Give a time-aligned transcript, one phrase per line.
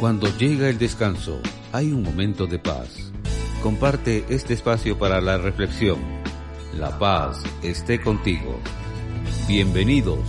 [0.00, 1.40] Cuando llega el descanso,
[1.72, 3.10] hay un momento de paz.
[3.62, 5.98] Comparte este espacio para la reflexión.
[6.74, 8.60] La paz esté contigo.
[9.48, 10.20] Bienvenidos.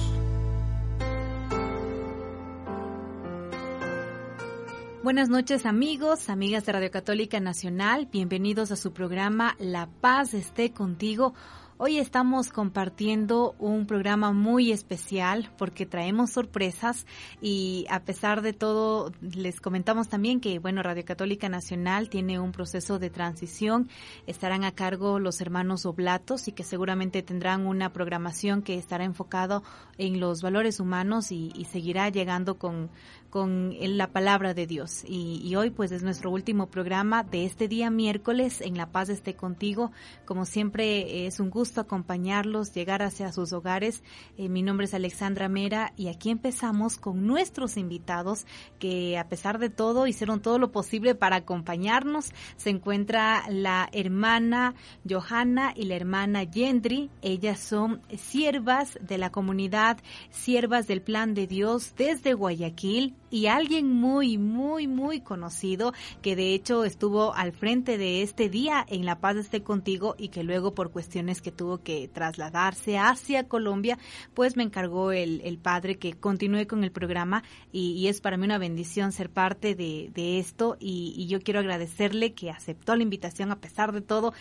[5.04, 10.72] Buenas noches amigos, amigas de Radio Católica Nacional, bienvenidos a su programa La paz esté
[10.72, 11.34] contigo.
[11.80, 17.06] Hoy estamos compartiendo un programa muy especial porque traemos sorpresas
[17.40, 22.52] y a pesar de todo les comentamos también que bueno Radio Católica Nacional tiene un
[22.52, 23.90] proceso de transición,
[24.26, 29.62] estarán a cargo los hermanos Oblatos y que seguramente tendrán una programación que estará enfocado
[30.00, 32.90] en los valores humanos y, y seguirá llegando con
[33.30, 35.04] con la palabra de Dios.
[35.06, 39.36] Y, hoy pues es nuestro último programa de este día miércoles en La Paz esté
[39.36, 39.92] contigo.
[40.26, 44.04] Como siempre es un gusto acompañarlos, llegar hacia sus hogares.
[44.38, 48.46] Eh, mi nombre es Alexandra Mera y aquí empezamos con nuestros invitados
[48.80, 52.32] que a pesar de todo hicieron todo lo posible para acompañarnos.
[52.56, 54.76] Se encuentra la hermana
[55.10, 57.10] Johanna y la hermana Yendri.
[57.22, 59.98] Ellas son siervas de la comunidad,
[60.30, 66.54] siervas del plan de Dios desde Guayaquil y alguien muy, muy, muy conocido que de
[66.54, 70.74] hecho estuvo al frente de este día en La Paz esté contigo y que luego
[70.74, 73.98] por cuestiones que tuvo que trasladarse hacia Colombia,
[74.34, 78.46] pues me encargó el, el padre que continúe con el programa y, es para mí
[78.46, 83.04] una bendición ser parte de, de esto y, y yo quiero agradecerle que aceptó la
[83.04, 84.34] invitación a pesar de todo.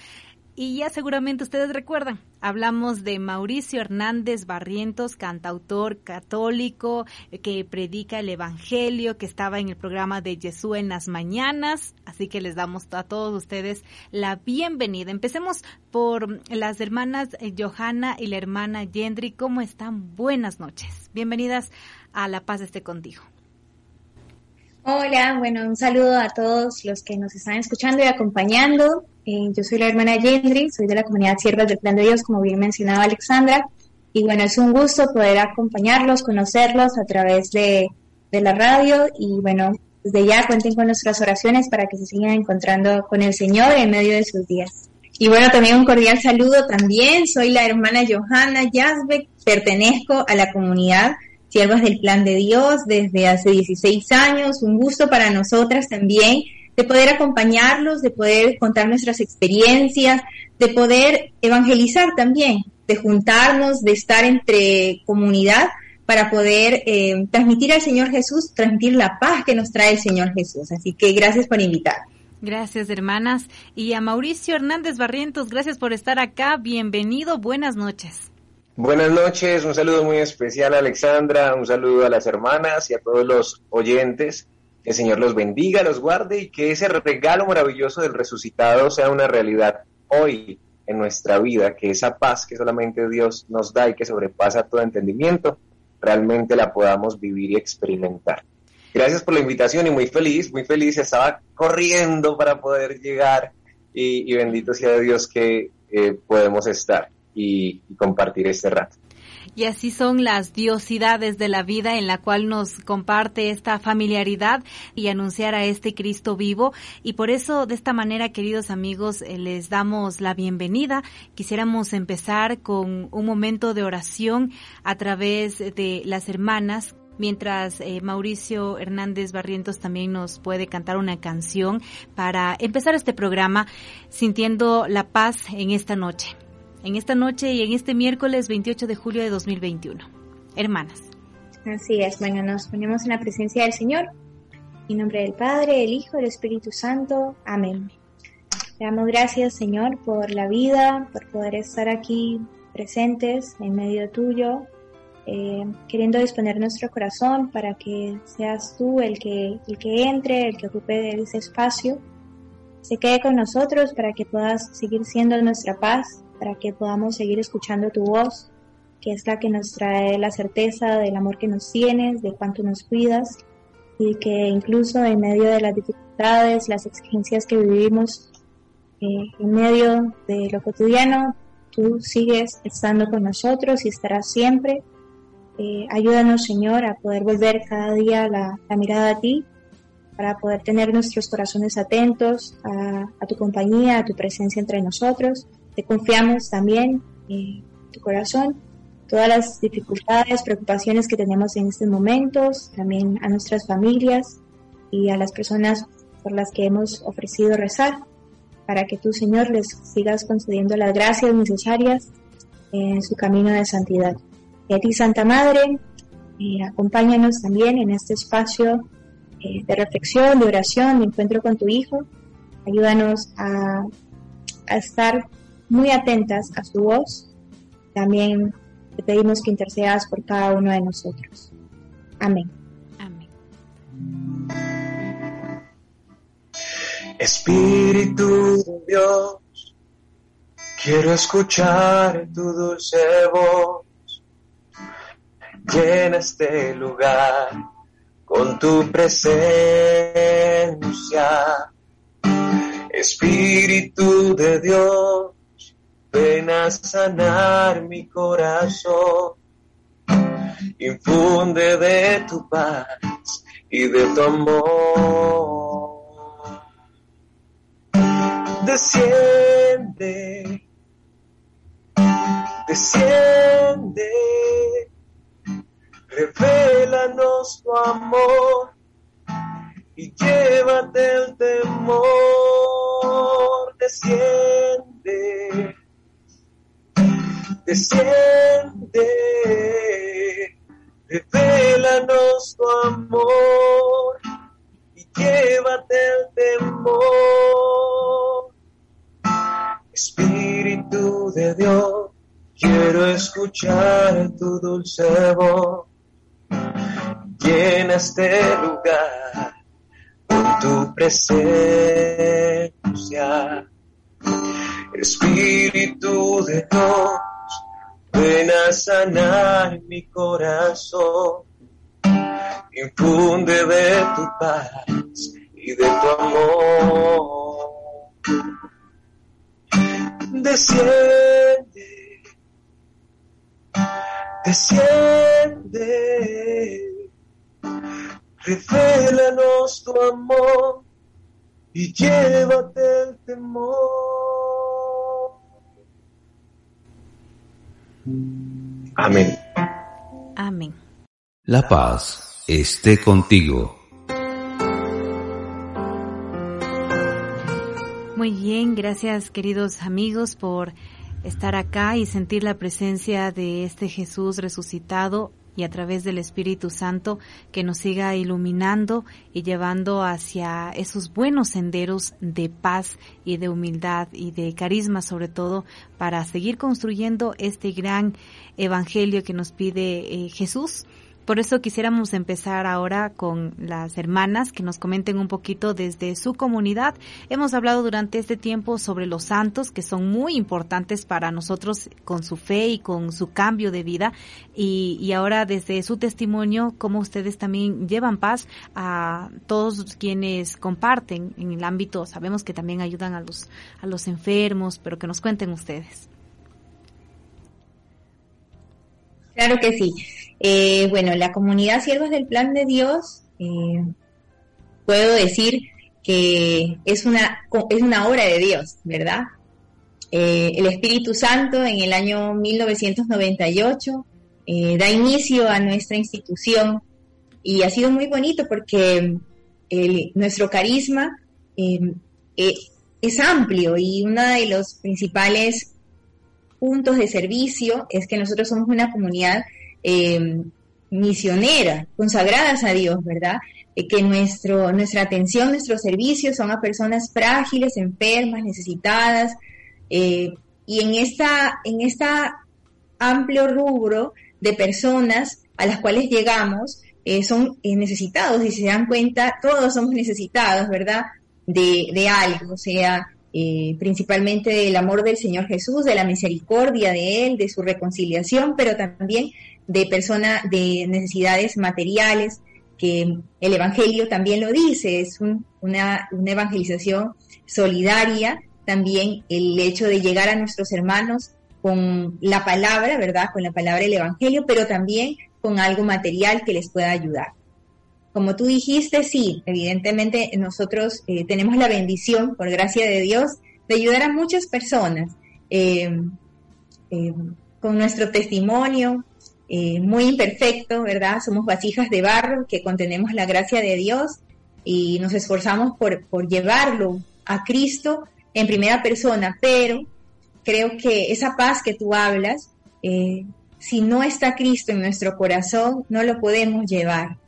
[0.58, 8.20] Y ya seguramente ustedes recuerdan, hablamos de Mauricio Hernández Barrientos, cantautor católico eh, que predica
[8.20, 11.94] el Evangelio, que estaba en el programa de Jesús en las mañanas.
[12.06, 15.10] Así que les damos a todos ustedes la bienvenida.
[15.10, 19.32] Empecemos por las hermanas eh, Johanna y la hermana Yendri.
[19.32, 20.16] ¿Cómo están?
[20.16, 21.10] Buenas noches.
[21.12, 21.70] Bienvenidas
[22.14, 23.22] a La Paz esté contigo.
[24.84, 29.04] Hola, bueno, un saludo a todos los que nos están escuchando y acompañando.
[29.28, 32.22] Eh, yo soy la hermana Yendri, soy de la comunidad Siervas del Plan de Dios,
[32.22, 33.66] como bien mencionaba Alexandra.
[34.12, 37.88] Y bueno, es un gusto poder acompañarlos, conocerlos a través de,
[38.30, 39.06] de la radio.
[39.18, 39.72] Y bueno,
[40.04, 43.90] desde ya cuenten con nuestras oraciones para que se sigan encontrando con el Señor en
[43.90, 44.88] medio de sus días.
[45.18, 47.26] Y bueno, también un cordial saludo también.
[47.26, 51.16] Soy la hermana Johanna Yazbek, pertenezco a la comunidad
[51.48, 54.62] Siervas del Plan de Dios desde hace 16 años.
[54.62, 56.44] Un gusto para nosotras también
[56.76, 60.22] de poder acompañarlos, de poder contar nuestras experiencias,
[60.58, 65.68] de poder evangelizar también, de juntarnos, de estar entre comunidad
[66.04, 70.32] para poder eh, transmitir al Señor Jesús, transmitir la paz que nos trae el Señor
[70.34, 70.70] Jesús.
[70.70, 71.96] Así que gracias por invitar.
[72.42, 73.46] Gracias, hermanas.
[73.74, 76.58] Y a Mauricio Hernández Barrientos, gracias por estar acá.
[76.58, 78.30] Bienvenido, buenas noches.
[78.76, 82.98] Buenas noches, un saludo muy especial a Alexandra, un saludo a las hermanas y a
[82.98, 84.46] todos los oyentes
[84.86, 89.26] el Señor los bendiga, los guarde y que ese regalo maravilloso del resucitado sea una
[89.26, 94.04] realidad hoy en nuestra vida, que esa paz que solamente Dios nos da y que
[94.04, 95.58] sobrepasa todo entendimiento,
[96.00, 98.44] realmente la podamos vivir y experimentar.
[98.94, 103.50] Gracias por la invitación y muy feliz, muy feliz, estaba corriendo para poder llegar
[103.92, 108.96] y, bendito sea Dios que eh, podemos estar y compartir este rato.
[109.54, 114.64] Y así son las diosidades de la vida en la cual nos comparte esta familiaridad
[114.94, 116.72] y anunciar a este Cristo vivo.
[117.02, 121.02] Y por eso, de esta manera, queridos amigos, eh, les damos la bienvenida.
[121.34, 124.52] Quisiéramos empezar con un momento de oración
[124.82, 131.18] a través de las hermanas mientras eh, Mauricio Hernández Barrientos también nos puede cantar una
[131.18, 131.80] canción
[132.14, 133.66] para empezar este programa
[134.08, 136.36] sintiendo la paz en esta noche
[136.86, 140.04] en esta noche y en este miércoles 28 de julio de 2021.
[140.54, 141.02] Hermanas.
[141.66, 144.10] Así es, bueno, nos ponemos en la presencia del Señor.
[144.88, 147.34] En nombre del Padre, del Hijo del Espíritu Santo.
[147.44, 147.90] Amén.
[148.78, 152.40] Le damos gracias, Señor, por la vida, por poder estar aquí
[152.72, 154.62] presentes en medio tuyo,
[155.26, 160.56] eh, queriendo disponer nuestro corazón para que seas tú el que, el que entre, el
[160.56, 161.98] que ocupe ese espacio,
[162.82, 167.38] se quede con nosotros para que puedas seguir siendo nuestra paz, para que podamos seguir
[167.38, 168.50] escuchando tu voz,
[169.00, 172.62] que es la que nos trae la certeza del amor que nos tienes, de cuánto
[172.62, 173.38] nos cuidas.
[173.98, 178.30] y que incluso en medio de las dificultades, las exigencias que vivimos,
[179.00, 181.34] eh, en medio de lo cotidiano,
[181.70, 184.82] tú sigues estando con nosotros y estarás siempre.
[185.58, 189.44] Eh, ayúdanos, Señor, a poder volver cada día la, mirada a ti,
[190.16, 195.46] para poder tener nuestros corazones atentos a, tu compañía, a tu presencia entre nosotros.
[195.76, 197.62] Te confiamos también en
[197.92, 198.56] tu corazón
[199.08, 204.40] todas las dificultades, preocupaciones que tenemos en estos momentos, también a nuestras familias
[204.90, 205.84] y a las personas
[206.22, 207.98] por las que hemos ofrecido rezar,
[208.66, 212.08] para que tú, Señor, les sigas concediendo las gracias necesarias
[212.72, 214.16] en su camino de santidad.
[214.68, 215.78] Y a ti, Santa Madre,
[216.40, 218.88] eh, acompáñanos también en este espacio
[219.40, 222.00] eh, de reflexión, de oración, de encuentro con tu Hijo.
[222.66, 223.84] Ayúdanos a,
[224.66, 225.28] a estar
[225.68, 227.28] muy atentas a su voz,
[227.94, 228.54] también
[228.96, 231.52] te pedimos que intercedas por cada uno de nosotros.
[232.18, 232.50] Amén.
[232.98, 233.28] Amén.
[237.18, 239.74] Espíritu de Dios,
[240.82, 242.98] quiero escuchar tu dulce
[243.32, 243.86] voz.
[245.72, 247.50] Llena este lugar
[248.24, 250.06] con tu presencia.
[252.90, 255.35] Espíritu de Dios,
[256.16, 259.32] ven a sanar mi corazón,
[260.78, 262.86] infunde de tu paz
[263.68, 265.96] y de tu amor.
[268.64, 270.22] Desciende,
[272.66, 274.10] desciende,
[276.08, 278.74] revelanos tu amor
[279.94, 282.46] y llévate el temor,
[283.78, 285.75] desciende
[287.66, 289.06] desciende,
[291.08, 294.20] revelanos tu amor
[294.94, 298.54] y llévate el temor.
[299.92, 302.10] Espíritu de Dios,
[302.58, 305.86] quiero escuchar tu dulce voz.
[307.38, 309.54] Llena este lugar
[310.26, 312.72] con tu presencia.
[314.94, 317.10] Espíritu de Dios,
[318.16, 321.44] ven a sanar mi corazón,
[322.72, 324.70] infunde de tu paz
[325.54, 327.66] y de tu amor.
[330.32, 332.22] Desciende,
[334.44, 335.90] desciende,
[338.44, 340.84] revelanos tu amor
[341.72, 344.15] y llévate el temor.
[348.94, 349.36] Amén.
[350.36, 350.74] Amén.
[351.44, 353.76] La paz esté contigo.
[358.16, 360.72] Muy bien, gracias queridos amigos por
[361.24, 366.70] estar acá y sentir la presencia de este Jesús resucitado y a través del Espíritu
[366.70, 367.18] Santo
[367.50, 374.08] que nos siga iluminando y llevando hacia esos buenos senderos de paz y de humildad
[374.12, 375.64] y de carisma sobre todo
[375.98, 378.14] para seguir construyendo este gran
[378.56, 380.86] evangelio que nos pide eh, Jesús
[381.26, 386.34] por eso quisiéramos empezar ahora con las hermanas que nos comenten un poquito desde su
[386.34, 386.94] comunidad.
[387.28, 392.22] Hemos hablado durante este tiempo sobre los santos que son muy importantes para nosotros con
[392.22, 394.12] su fe y con su cambio de vida.
[394.54, 398.46] Y, ahora desde su testimonio, cómo ustedes también llevan paz
[398.76, 402.06] a todos quienes comparten en el ámbito.
[402.06, 403.48] Sabemos que también ayudan a los,
[403.82, 406.08] a los enfermos, pero que nos cuenten ustedes.
[409.36, 409.92] Claro que sí.
[410.40, 413.84] Eh, bueno, la comunidad Siervos del Plan de Dios, eh,
[414.86, 415.60] puedo decir
[416.02, 419.24] que es una, es una obra de Dios, ¿verdad?
[420.10, 424.06] Eh, el Espíritu Santo en el año 1998
[424.78, 426.80] da inicio a nuestra institución
[427.42, 429.18] y ha sido muy bonito porque
[430.14, 431.18] nuestro carisma
[431.56, 435.75] es amplio y uno de los principales
[436.58, 439.44] puntos de servicio es que nosotros somos una comunidad
[439.82, 440.42] eh,
[440.90, 443.36] misionera, consagradas a Dios, ¿verdad?
[443.74, 449.34] Eh, que nuestro, nuestra atención, nuestros servicios son a personas frágiles, enfermas, necesitadas,
[449.90, 450.32] eh,
[450.66, 452.36] y en esta, en esta
[452.98, 456.82] amplio rubro de personas a las cuales llegamos,
[457.22, 461.04] son necesitados, y se dan cuenta, todos somos necesitados, ¿verdad?
[461.46, 463.06] De, de algo, sea,
[463.38, 468.54] eh, principalmente del amor del Señor Jesús, de la misericordia de Él, de su reconciliación,
[468.56, 469.28] pero también
[469.66, 472.40] de personas, de necesidades materiales,
[472.78, 473.02] que
[473.42, 475.18] el Evangelio también lo dice, es
[475.60, 477.12] una, una evangelización
[477.44, 483.26] solidaria, también el hecho de llegar a nuestros hermanos con la palabra, ¿verdad?
[483.34, 487.32] Con la palabra del Evangelio, pero también con algo material que les pueda ayudar.
[488.16, 493.32] Como tú dijiste, sí, evidentemente nosotros eh, tenemos la bendición, por gracia de Dios,
[493.68, 495.12] de ayudar a muchas personas
[495.50, 496.00] eh,
[496.90, 497.12] eh,
[497.60, 499.04] con nuestro testimonio,
[499.50, 501.18] muy imperfecto, ¿verdad?
[501.22, 504.20] Somos vasijas de barro que contenemos la gracia de Dios
[504.64, 509.82] y nos esforzamos por, por llevarlo a Cristo en primera persona, pero
[510.42, 512.50] creo que esa paz que tú hablas,
[513.58, 517.18] si no está Cristo en nuestro corazón, no lo podemos llevar.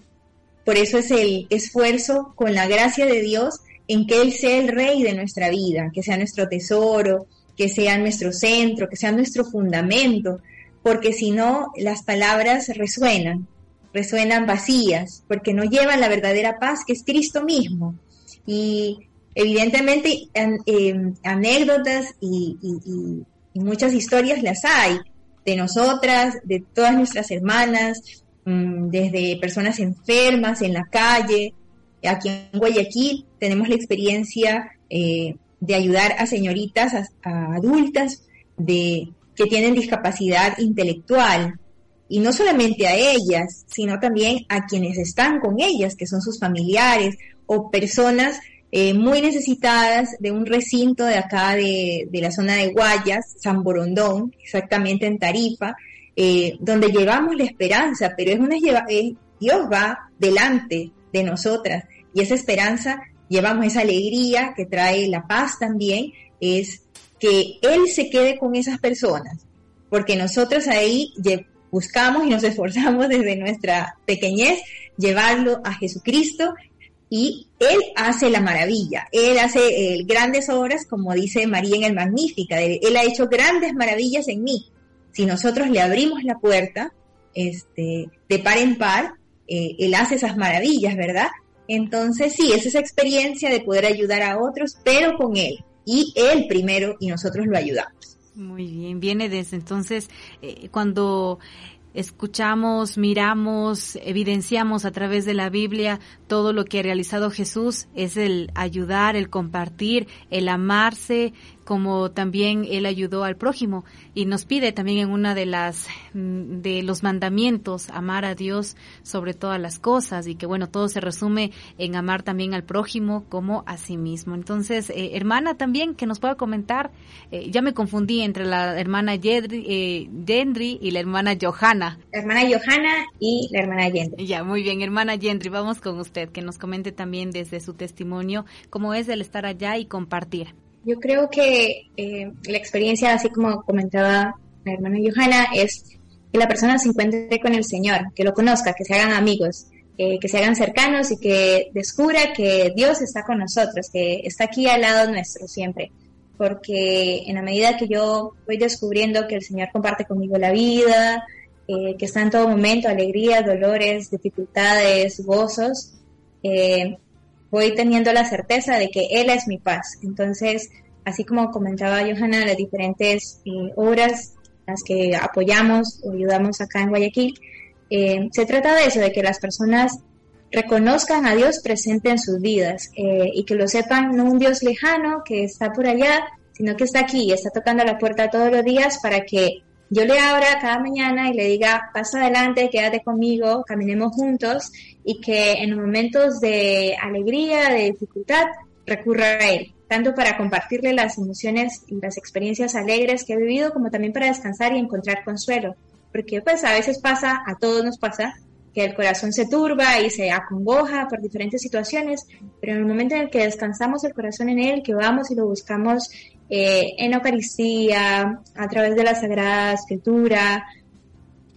[0.69, 4.69] Por eso es el esfuerzo con la gracia de Dios en que Él sea el
[4.69, 9.47] rey de nuestra vida, que sea nuestro tesoro, que sea nuestro centro, que sea nuestro
[9.47, 10.41] fundamento,
[10.83, 13.49] porque si no, las palabras resuenan,
[13.95, 17.95] resuenan vacías, porque no llevan la verdadera paz que es Cristo mismo.
[18.45, 22.59] Y evidentemente em, anécdotas y,
[23.55, 24.99] muchas historias las hay
[25.47, 28.03] de nosotras, de todas nuestras hermanas,
[28.49, 31.53] desde personas enfermas en la calle.
[32.05, 38.23] Aquí en Guayaquil tenemos la experiencia eh, de ayudar a señoritas, a, adultas
[38.57, 41.59] de, que tienen discapacidad intelectual.
[42.09, 46.39] Y no solamente a ellas, sino también a quienes están con ellas, que son sus
[46.39, 48.41] familiares o personas
[48.73, 53.63] eh, muy necesitadas de un recinto de acá de, de, la zona de Guayas, San
[53.63, 55.75] Borondón, exactamente en Tarifa,
[56.21, 58.57] eh, donde llevamos la esperanza, pero es una,
[59.39, 65.61] Dios va delante de nosotras y esa esperanza llevamos esa alegría que trae la paz
[65.61, 66.83] también, es
[67.21, 69.47] que Él se quede con esas personas,
[69.91, 71.15] porque nosotros ahí
[71.71, 74.59] buscamos y nos esforzamos desde nuestra pequeñez
[74.97, 76.53] llevarlo a Jesucristo
[77.09, 81.95] y Él hace la maravilla, Él hace eh, grandes obras, como dice María en el
[81.95, 84.73] Magnífica, Él ha hecho grandes maravillas en mí,
[85.13, 86.93] si nosotros le abrimos la puerta,
[87.35, 89.15] este, de par en par,
[89.47, 91.29] eh, él hace esas maravillas, ¿verdad?
[91.69, 95.65] Entonces, sí, es esa experiencia de poder ayudar a otros, pero con él.
[95.85, 98.19] Y él primero y nosotros lo ayudamos.
[98.35, 100.09] Muy bien, viene desde entonces
[100.43, 101.41] eh, cuando
[101.95, 105.99] escuchamos, miramos, evidenciamos a través de la Biblia
[106.29, 111.33] todo lo que ha realizado Jesús, es el ayudar, el compartir, el amarse,
[111.69, 113.85] como también él ayudó al prójimo
[114.15, 118.75] y nos pide también en una de las mm, de los mandamientos amar a Dios
[119.03, 123.27] sobre todas las cosas y que bueno todo se resume en amar también al prójimo
[123.29, 124.35] como a sí mismo.
[124.35, 126.91] Entonces eh, hermana también que nos pueda comentar
[127.31, 131.99] eh, ya me confundí entre la hermana Yendri, eh, y la hermana Johanna.
[132.13, 134.27] Hermana Johanna y la hermana Yendri.
[134.27, 138.47] Ya muy bien hermana Yendri vamos con usted que nos comente también desde su testimonio
[138.71, 140.55] cómo es el estar allá y compartir
[140.89, 145.85] yo creo que eh, la experiencia, así como comentaba la hermana Johanna, es
[146.33, 149.67] que la persona se encuentre con el Señor, que lo conozca, que se hagan amigos,
[149.97, 154.69] que se hagan cercanos y que descubra que Dios está con nosotros, que está aquí
[154.69, 155.91] al lado nuestro siempre.
[156.37, 161.27] Porque en la medida que yo voy descubriendo que el Señor comparte conmigo la vida,
[161.71, 165.99] eh, que está en todo momento, alegría, dolores, dificultades, gozos,
[166.43, 166.97] eh,
[167.51, 169.99] voy teniendo la certeza de que Él es mi paz.
[170.03, 170.71] Entonces,
[171.05, 174.35] así como comentaba Johanna, las diferentes eh, obras,
[174.67, 177.35] las que apoyamos o ayudamos acá en Guayaquil,
[177.91, 179.99] eh, se trata de eso, de que las personas
[180.51, 184.63] reconozcan a Dios presente en sus vidas eh, y que lo sepan no un Dios
[184.63, 188.51] lejano que está por allá, sino que está aquí y está tocando la puerta todos
[188.51, 193.03] los días para que yo le abra cada mañana y le diga, pasa adelante, quédate
[193.03, 194.71] conmigo, caminemos juntos
[195.09, 198.45] y que en momentos de alegría, de dificultad,
[198.85, 203.73] recurra a él, tanto para compartirle las emociones y las experiencias alegres que he vivido,
[203.73, 205.77] como también para descansar y encontrar consuelo.
[206.13, 208.35] Porque pues a veces pasa, a todos nos pasa,
[208.75, 212.27] que el corazón se turba y se acongoja por diferentes situaciones,
[212.61, 215.37] pero en el momento en el que descansamos el corazón en Él, que vamos y
[215.37, 216.11] lo buscamos
[216.51, 220.67] eh, en Eucaristía, a través de la Sagrada Escritura,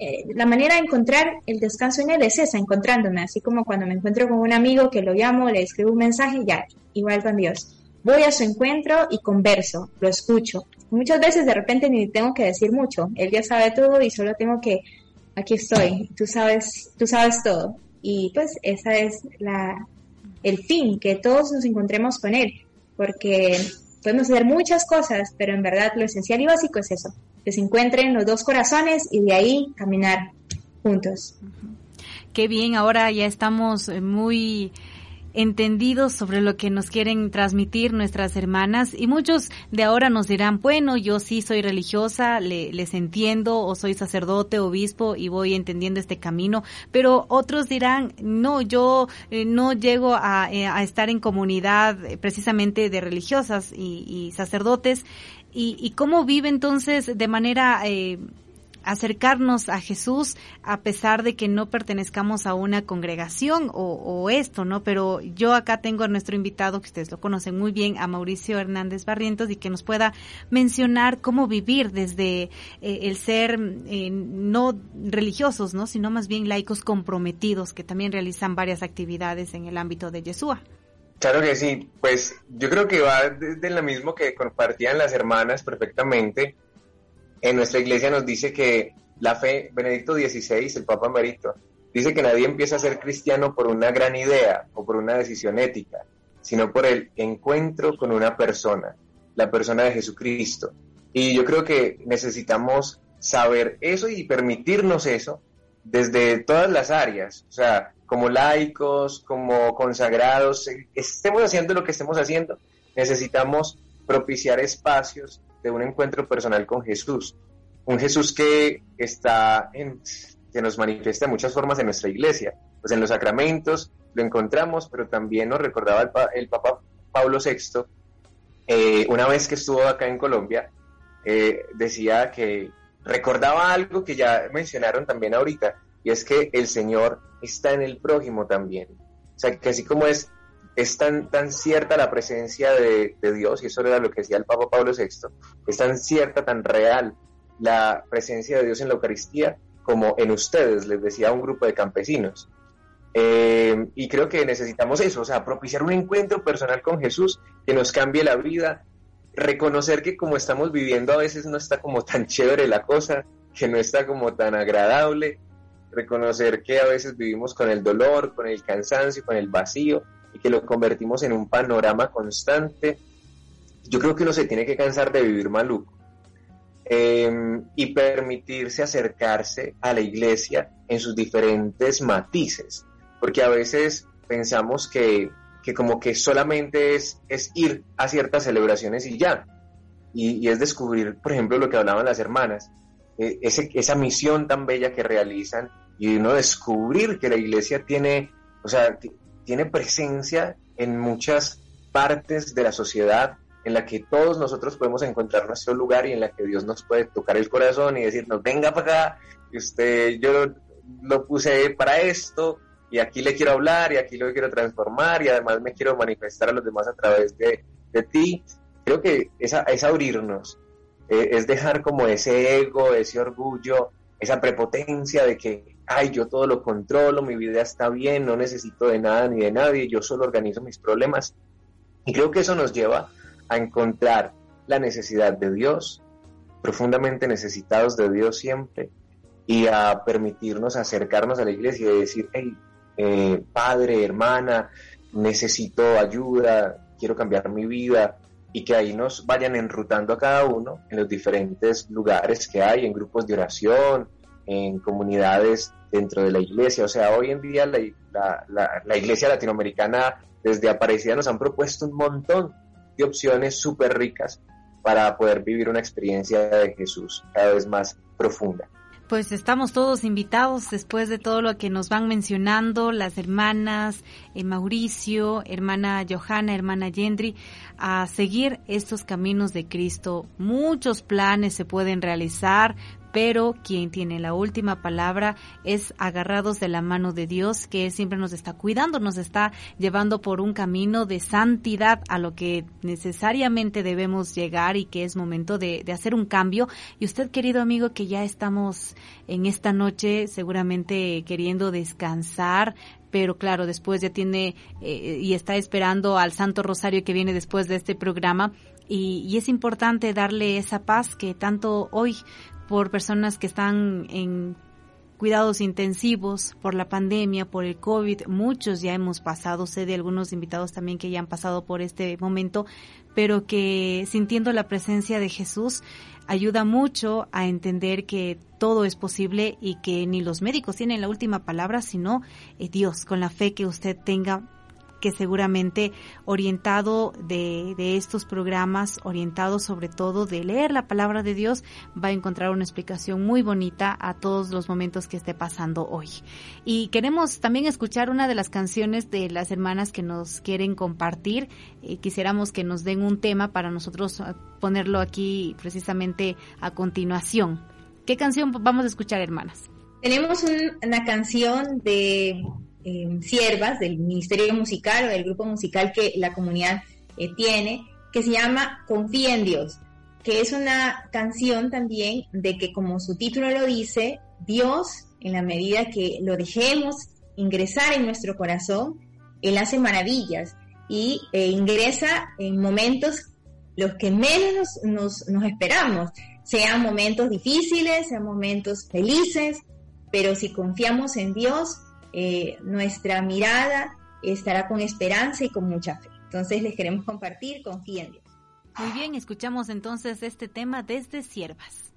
[0.04, 3.86] eh, la manera de encontrar el descanso en Él es esa, encontrándome, así como cuando
[3.86, 6.66] me encuentro con un amigo que lo llamo, le escribo un mensaje, ya,
[6.96, 7.78] igual con Dios.
[8.04, 10.66] Voy a su encuentro y converso, lo escucho.
[10.90, 14.34] Muchas veces de repente ni tengo que decir mucho, Él ya sabe todo y solo
[14.34, 14.80] tengo que
[15.36, 17.76] aquí estoy, tú sabes, tú sabes todo.
[18.02, 19.88] Y pues esa es la,
[20.42, 22.54] el fin, que todos nos encontremos con Él,
[22.98, 23.56] porque
[24.02, 27.62] podemos hacer muchas cosas, pero en verdad lo esencial y básico es eso, que se
[27.62, 30.32] encuentren los dos corazones y de ahí caminar
[30.84, 31.36] juntos.
[32.34, 34.72] qué bien, ahora ya estamos muy
[35.34, 40.60] entendidos sobre lo que nos quieren transmitir nuestras hermanas y muchos de ahora nos dirán,
[40.62, 46.18] bueno, yo sí soy religiosa, les entiendo o soy sacerdote, obispo y voy entendiendo este
[46.18, 52.04] camino, pero otros dirán, no, yo eh, no llego a, eh, a, estar en comunidad
[52.06, 55.06] eh, precisamente de religiosas y, y sacerdotes
[55.54, 57.82] y, y, cómo vive entonces de manera
[58.84, 64.84] acercarnos a Jesús a pesar de que no pertenezcamos a una congregación o, esto, ¿no?
[64.84, 68.60] Pero yo acá tengo a nuestro invitado, que ustedes lo conocen muy bien, a Mauricio
[68.60, 70.14] Hernández Barrientos, y que nos pueda
[70.50, 75.88] mencionar cómo vivir desde eh, el ser eh, no religiosos, ¿no?
[75.88, 80.62] Sino más bien laicos comprometidos, que también realizan varias actividades en el ámbito de Yeshua.
[81.20, 85.62] Claro que sí, pues yo creo que va desde lo mismo que compartían las hermanas
[85.62, 86.56] perfectamente
[87.42, 91.56] en nuestra iglesia nos dice que la fe, Benedicto XVI, el Papa Emérito,
[91.94, 95.60] dice que nadie empieza a ser cristiano por una gran idea o por una decisión
[95.60, 96.06] ética,
[96.42, 98.96] sino por el encuentro con una persona,
[99.36, 100.72] la persona de Jesucristo.
[101.14, 105.42] Y yo creo que necesitamos saber eso y permitirnos eso
[105.84, 112.18] desde todas las áreas, o sea, como laicos, como consagrados, estemos haciendo lo que estemos
[112.18, 112.58] haciendo,
[112.96, 117.36] necesitamos propiciar espacios de un encuentro personal con Jesús.
[117.86, 119.72] Un Jesús que está
[120.54, 122.54] que nos manifiesta de muchas formas en nuestra iglesia.
[122.82, 127.84] Pues en los sacramentos lo encontramos, pero también nos recordaba el, Papa Pablo VI,
[128.68, 130.70] eh, una vez que estuvo acá en Colombia,
[131.26, 132.72] eh, decía que
[133.04, 137.98] recordaba algo que ya mencionaron también ahorita, y es que el Señor está en el
[137.98, 138.90] prójimo también.
[139.36, 140.32] O sea, que así como es
[140.76, 144.46] es tan, tan cierta la presencia de, Dios, y eso era lo que decía el
[144.46, 145.06] Papa Pablo VI,
[145.68, 147.16] es tan cierta, tan real
[147.60, 151.74] la presencia de Dios en la Eucaristía como en ustedes, les decía un grupo de
[151.74, 152.50] campesinos.
[153.14, 157.74] Eh, y creo que necesitamos eso, o sea, propiciar un encuentro personal con Jesús que
[157.74, 158.86] nos cambie la vida,
[159.34, 163.68] reconocer que como estamos viviendo a veces no está como tan chévere la cosa, que
[163.68, 165.40] no está como tan agradable,
[165.92, 170.40] reconocer que a veces vivimos con el dolor, con el cansancio, con el vacío, y
[170.40, 172.98] que lo convertimos en un panorama constante,
[173.88, 175.94] yo creo que uno se tiene que cansar de vivir maluco
[176.86, 182.86] em, y permitirse acercarse a la iglesia en sus diferentes matices,
[183.20, 185.30] porque a veces pensamos que,
[185.64, 189.46] que como que solamente es, es ir a ciertas celebraciones y ya,
[190.14, 192.70] y, es descubrir, por ejemplo, lo que hablaban las hermanas,
[193.18, 198.32] e, esa misión tan bella que realizan y uno descubrir que la iglesia tiene,
[198.64, 198.98] o sea,
[199.46, 201.60] tiene presencia en muchas
[201.92, 206.20] partes de la sociedad en la que todos nosotros podemos encontrar nuestro lugar y en
[206.20, 209.20] la que Dios nos puede tocar el corazón y decirnos, venga para acá,
[209.54, 210.48] usted, yo
[211.04, 215.30] lo puse para esto, y aquí le quiero hablar, y aquí lo quiero transformar, y
[215.30, 217.64] además me quiero manifestar a los demás a través de,
[218.12, 218.44] ti.
[218.84, 220.60] Creo que es, es abrirnos,
[221.08, 226.48] eh, es dejar como ese ego, ese orgullo, esa prepotencia de que ay, yo todo
[226.48, 230.26] lo controlo, mi vida está bien, no necesito de nada ni de nadie, yo solo
[230.26, 231.36] organizo mis problemas.
[232.06, 233.10] Y creo que eso nos lleva
[233.50, 234.34] a encontrar
[234.68, 236.02] la necesidad de Dios,
[236.62, 238.90] profundamente necesitados de Dios siempre,
[239.46, 242.56] y a permitirnos acercarnos a la iglesia y decir, hey,
[242.98, 244.70] eh, padre, hermana,
[245.14, 248.18] necesito ayuda, quiero cambiar mi vida,
[248.54, 252.86] y que ahí nos vayan enrutando a cada uno en los diferentes lugares que hay,
[252.86, 254.10] en grupos de oración,
[254.52, 256.86] en comunidades dentro de la iglesia.
[256.86, 258.46] O sea, hoy en día la,
[258.86, 262.54] la, iglesia latinoamericana desde Aparecida nos han propuesto un montón
[262.98, 264.42] de opciones súper ricas
[264.84, 268.68] para poder vivir una experiencia de Jesús cada vez más profunda.
[269.12, 274.46] Pues estamos todos invitados después de todo lo que nos van mencionando las hermanas eh,
[274.46, 277.36] Mauricio, hermana Johanna, hermana Yendri,
[277.78, 280.28] a seguir estos caminos de Cristo.
[280.38, 282.78] Muchos planes se pueden realizar,
[283.12, 288.18] pero quien tiene la última palabra es agarrados de la mano de Dios, que siempre
[288.18, 293.84] nos está cuidando, nos está llevando por un camino de santidad a lo que necesariamente
[293.84, 296.68] debemos llegar y que es momento de, hacer un cambio.
[297.00, 298.96] Y usted, querido amigo, que ya estamos
[299.28, 302.76] en esta noche seguramente queriendo descansar,
[303.12, 307.68] pero claro, después ya tiene eh, y está esperando al Santo Rosario que viene después
[307.68, 308.54] de este programa.
[308.88, 312.18] Y, y, es importante darle esa paz que tanto hoy
[312.72, 314.56] por personas que están en
[315.18, 318.28] cuidados intensivos por la pandemia, por el COVID.
[318.28, 322.16] Muchos ya hemos pasado, sé de algunos invitados también que ya han pasado por este
[322.16, 322.66] momento,
[323.14, 325.84] pero que sintiendo la presencia de Jesús
[326.28, 331.10] ayuda mucho a entender que todo es posible y que ni los médicos tienen la
[331.10, 332.22] última palabra, sino
[332.58, 334.48] eh, Dios, con la fe que usted tenga
[335.02, 335.92] que seguramente
[336.24, 341.64] orientado de, de, estos programas, orientado sobre todo de leer la palabra de Dios,
[342.02, 346.08] va a encontrar una explicación muy bonita a todos los momentos que esté pasando hoy.
[346.64, 351.50] Y queremos también escuchar una de las canciones de las hermanas que nos quieren compartir.
[351.82, 354.24] Eh, quisiéramos que nos den un tema para nosotros eh,
[354.60, 357.62] ponerlo aquí precisamente a continuación.
[358.06, 359.70] ¿Qué canción vamos a escuchar, hermanas?
[360.02, 360.44] Tenemos
[360.84, 362.44] una canción de
[362.84, 366.82] eh, siervas del Ministerio Musical o del grupo musical que la comunidad
[367.18, 369.80] eh, tiene, que se llama Confía en Dios,
[370.24, 375.42] que es una canción también de que como su título lo dice, Dios, en la
[375.42, 376.96] medida que lo dejemos
[377.36, 379.00] ingresar en nuestro corazón,
[379.42, 380.56] Él hace maravillas
[380.90, 383.32] y eh, ingresa en momentos
[383.76, 386.12] los que menos nos, nos esperamos,
[386.44, 389.60] sean momentos difíciles, sean momentos felices,
[390.12, 391.78] pero si confiamos en Dios,
[392.14, 396.10] eh, nuestra mirada estará con esperanza y con mucha fe.
[396.24, 398.24] Entonces les queremos compartir, confía en Dios.
[398.78, 401.92] Muy bien, escuchamos entonces este tema desde Siervas.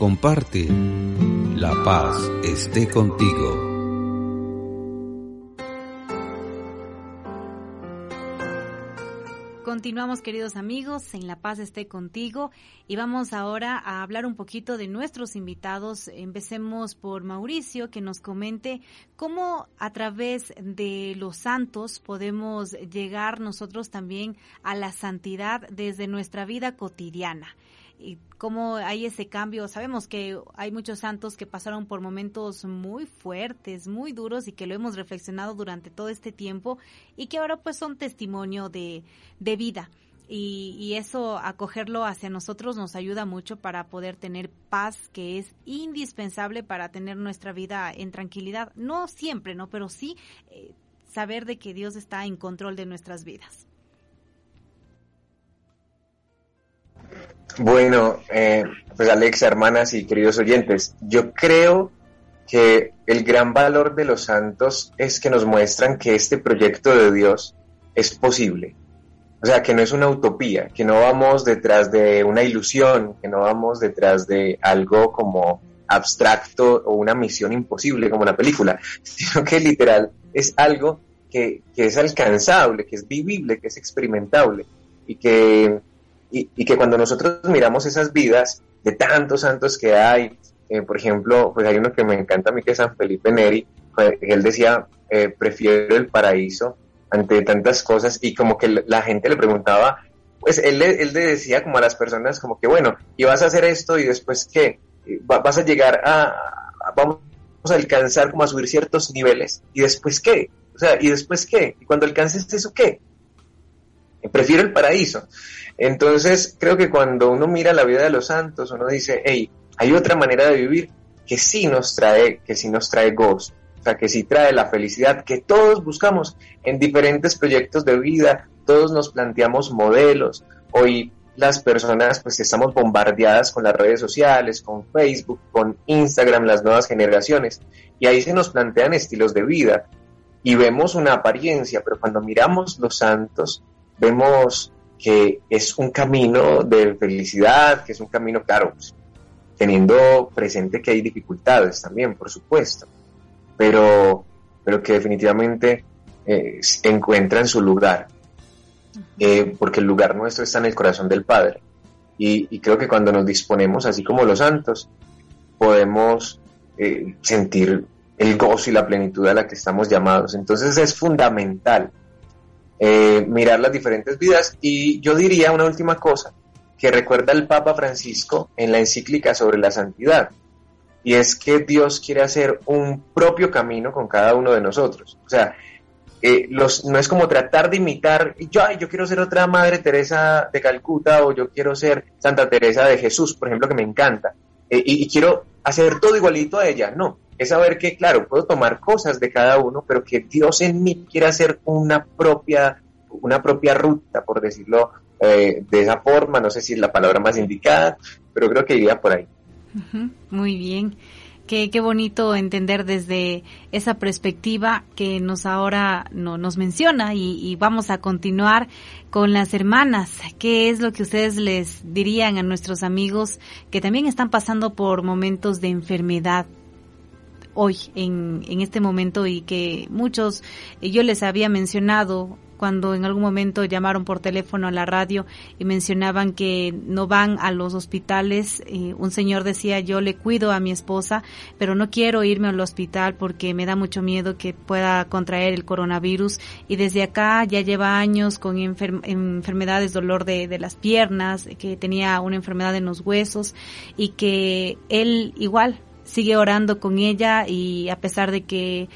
[0.00, 0.66] Comparte.
[1.56, 3.68] La paz esté contigo.
[9.62, 12.50] Continuamos queridos amigos, en La Paz esté contigo
[12.88, 16.08] y vamos ahora a hablar un poquito de nuestros invitados.
[16.08, 18.80] Empecemos por Mauricio que nos comente
[19.16, 26.46] cómo a través de los santos podemos llegar nosotros también a la santidad desde nuestra
[26.46, 27.54] vida cotidiana
[28.00, 29.68] y cómo hay ese cambio.
[29.68, 34.66] Sabemos que hay muchos santos que pasaron por momentos muy fuertes, muy duros y que
[34.66, 36.78] lo hemos reflexionado durante todo este tiempo
[37.16, 39.04] y que ahora pues son testimonio de,
[39.38, 39.90] de vida.
[40.32, 46.62] Y, eso, acogerlo hacia nosotros nos ayuda mucho para poder tener paz, que es indispensable
[46.62, 48.72] para tener nuestra vida en tranquilidad.
[48.76, 49.68] No siempre, ¿no?
[49.68, 50.16] Pero sí
[50.52, 50.70] eh,
[51.08, 53.66] saber de que Dios está en control de nuestras vidas.
[57.58, 58.64] Bueno, eh,
[58.96, 61.90] pues Alexa, hermanas y queridos oyentes, yo creo
[62.46, 67.12] que el gran valor de los santos es que nos muestran que este proyecto de
[67.12, 67.54] Dios
[67.94, 68.74] es posible.
[69.42, 73.28] O sea, que no es una utopía, que no vamos detrás de una ilusión, que
[73.28, 79.44] no vamos detrás de algo como abstracto o una misión imposible como la película, sino
[79.44, 84.66] que literal es algo que es alcanzable, que es vivible, que es experimentable
[85.06, 85.80] y que
[86.30, 90.38] y, que cuando nosotros miramos esas vidas de tantos santos que hay,
[90.68, 93.32] eh, por ejemplo, pues hay uno que me encanta a mí que es San Felipe
[93.32, 93.66] Neri,
[94.20, 96.76] él decía, eh, prefiero el paraíso
[97.10, 100.04] ante tantas cosas y como que la gente le preguntaba,
[100.38, 103.46] pues él, él le decía como a las personas como que bueno, y vas a
[103.46, 104.78] hacer esto y después qué,
[105.24, 107.18] vas a llegar a, vamos
[107.68, 111.76] a alcanzar como a subir ciertos niveles y después qué, o sea, y después qué,
[111.80, 113.00] y cuando alcances eso qué,
[114.28, 115.26] prefiero el paraíso.
[115.78, 119.92] Entonces, creo que cuando uno mira la vida de los santos, uno dice, hey, hay
[119.92, 120.90] otra manera de vivir
[121.26, 124.66] que sí nos trae, que sí nos trae gozo, o sea, que sí trae la
[124.66, 130.44] felicidad que todos buscamos en diferentes proyectos de vida, todos nos planteamos modelos.
[130.72, 136.62] Hoy las personas pues estamos bombardeadas con las redes sociales, con Facebook, con Instagram, las
[136.62, 137.62] nuevas generaciones,
[137.98, 139.86] y ahí se nos plantean estilos de vida
[140.42, 143.62] y vemos una apariencia, pero cuando miramos los santos,
[144.00, 148.94] vemos que es un camino de felicidad, que es un camino, claro, pues,
[149.56, 152.86] teniendo presente que hay dificultades también, por supuesto,
[153.56, 154.24] pero,
[154.64, 155.84] pero que definitivamente
[156.26, 158.08] eh, encuentran su lugar,
[159.18, 161.60] eh, porque el lugar nuestro está en el corazón del Padre.
[162.22, 164.90] Y, creo que cuando nos disponemos, así como los santos,
[165.56, 166.38] podemos
[166.76, 167.86] eh, sentir
[168.18, 170.34] el gozo y la plenitud a la que estamos llamados.
[170.34, 171.90] Entonces es fundamental
[172.80, 174.56] eh, mirar las diferentes vidas.
[174.60, 176.32] Y yo diría una última cosa
[176.78, 180.30] que recuerda el Papa Francisco en la encíclica sobre la santidad,
[181.04, 185.18] y es que Dios quiere hacer un propio camino con cada uno de nosotros.
[185.24, 185.54] O sea,
[186.22, 190.60] eh, no es como tratar de imitar, yo, yo quiero ser otra Madre Teresa de
[190.60, 194.34] Calcuta o yo quiero ser Santa Teresa de Jesús, por ejemplo, que me encanta,
[194.70, 196.92] eh, y, y quiero hacer todo igualito a ella.
[196.96, 200.82] No, es saber que, claro, puedo tomar cosas de cada uno, pero que Dios en
[200.82, 206.50] mí quiere hacer una propia, una propia ruta, por decirlo eh, de esa forma, no
[206.50, 207.96] sé si es la palabra más indicada,
[208.34, 209.26] pero creo que iría por ahí.
[210.28, 210.96] Muy bien.
[211.46, 217.56] Qué, qué, bonito entender desde esa perspectiva que nos ahora no, nos menciona y, y,
[217.56, 218.68] vamos a continuar
[219.08, 220.12] con las hermanas.
[220.38, 225.02] ¿Qué es lo que ustedes les dirían a nuestros amigos que también están pasando por
[225.02, 226.44] momentos de enfermedad?
[227.62, 230.42] Hoy, en, en este momento, y que muchos,
[230.80, 235.24] eh, yo les había mencionado cuando en algún momento llamaron por teléfono a la radio
[235.58, 238.62] y mencionaban que no van a los hospitales.
[238.66, 241.22] Eh, un señor decía, yo le cuido a mi esposa,
[241.58, 245.64] pero no quiero irme al hospital porque me da mucho miedo que pueda contraer el
[245.64, 246.38] coronavirus.
[246.68, 252.20] Y desde acá ya lleva años con enfermedades, dolor de, de las piernas, que tenía
[252.20, 253.54] una enfermedad en los huesos
[253.96, 258.88] y que él igual sigue orando con ella y a pesar de que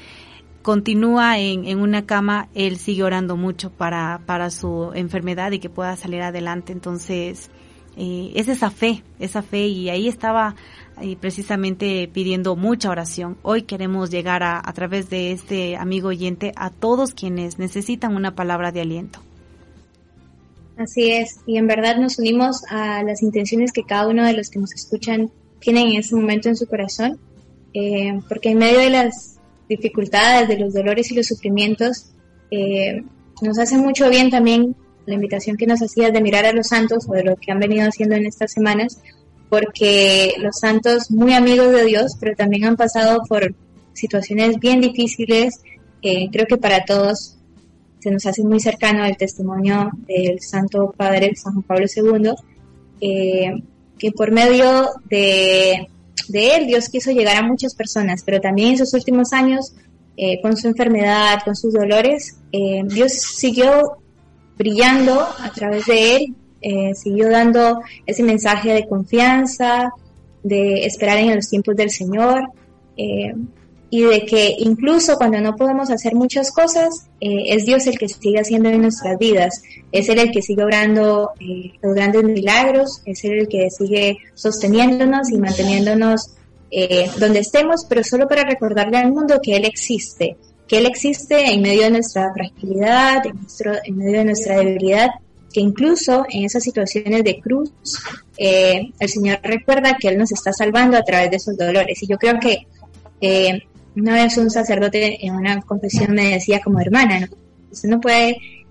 [0.61, 5.69] continúa en, en, una cama, él sigue orando mucho para, para su enfermedad y que
[5.69, 6.73] pueda salir adelante.
[6.73, 7.51] Entonces,
[7.97, 10.55] eh, es esa fe, esa fe y ahí estaba
[11.01, 13.37] eh, precisamente pidiendo mucha oración.
[13.43, 18.35] Hoy queremos llegar a, a través de este amigo oyente a todos quienes necesitan una
[18.35, 19.19] palabra de aliento.
[20.77, 24.49] Así es, y en verdad nos unimos a las intenciones que cada uno de los
[24.49, 27.19] que nos escuchan tienen en ese momento en su corazón,
[27.73, 32.11] eh, porque en medio de las dificultades, de los dolores y los sufrimientos,
[32.51, 33.03] eh,
[33.41, 37.05] nos hace mucho bien también la invitación que nos hacías de mirar a los santos
[37.07, 39.01] o de lo que han venido haciendo en estas semanas,
[39.49, 43.53] porque los santos, muy amigos de Dios, pero también han pasado por
[43.93, 45.61] situaciones bien difíciles.
[46.01, 47.35] creo que para todos
[48.05, 52.33] se nos hace muy cercano el testimonio del Santo Padre San Juan Pablo II,
[53.01, 53.63] eh,
[53.97, 55.87] que por medio de,
[56.33, 59.73] él Dios quiso llegar a muchas personas, pero también en sus últimos años,
[60.17, 63.97] eh, con su enfermedad, con sus dolores, eh, Dios siguió
[64.57, 66.35] brillando a través de él,
[66.95, 69.91] siguió dando ese mensaje de confianza,
[70.41, 72.49] de esperar en los tiempos del Señor
[73.89, 78.09] y de que incluso cuando no podemos hacer muchas cosas, eh, es Dios el que
[78.09, 83.01] sigue haciendo en nuestras vidas, es Él el que sigue obrando eh, los grandes milagros,
[83.05, 86.31] es Él el que sigue sosteniéndonos y manteniéndonos
[86.71, 90.35] eh, donde estemos, pero solo para recordarle al mundo que Él existe,
[90.67, 95.09] que Él existe en medio de nuestra fragilidad, en, nuestro, en medio de nuestra debilidad,
[95.53, 97.71] que incluso en esas situaciones de cruz,
[98.37, 102.03] el Señor recuerda que Él nos está salvando a través de esos dolores.
[102.03, 102.67] Y yo creo que
[103.95, 107.27] una vez un sacerdote en una confesión me decía como hermana, ¿no?
[107.71, 108.29] usted no puede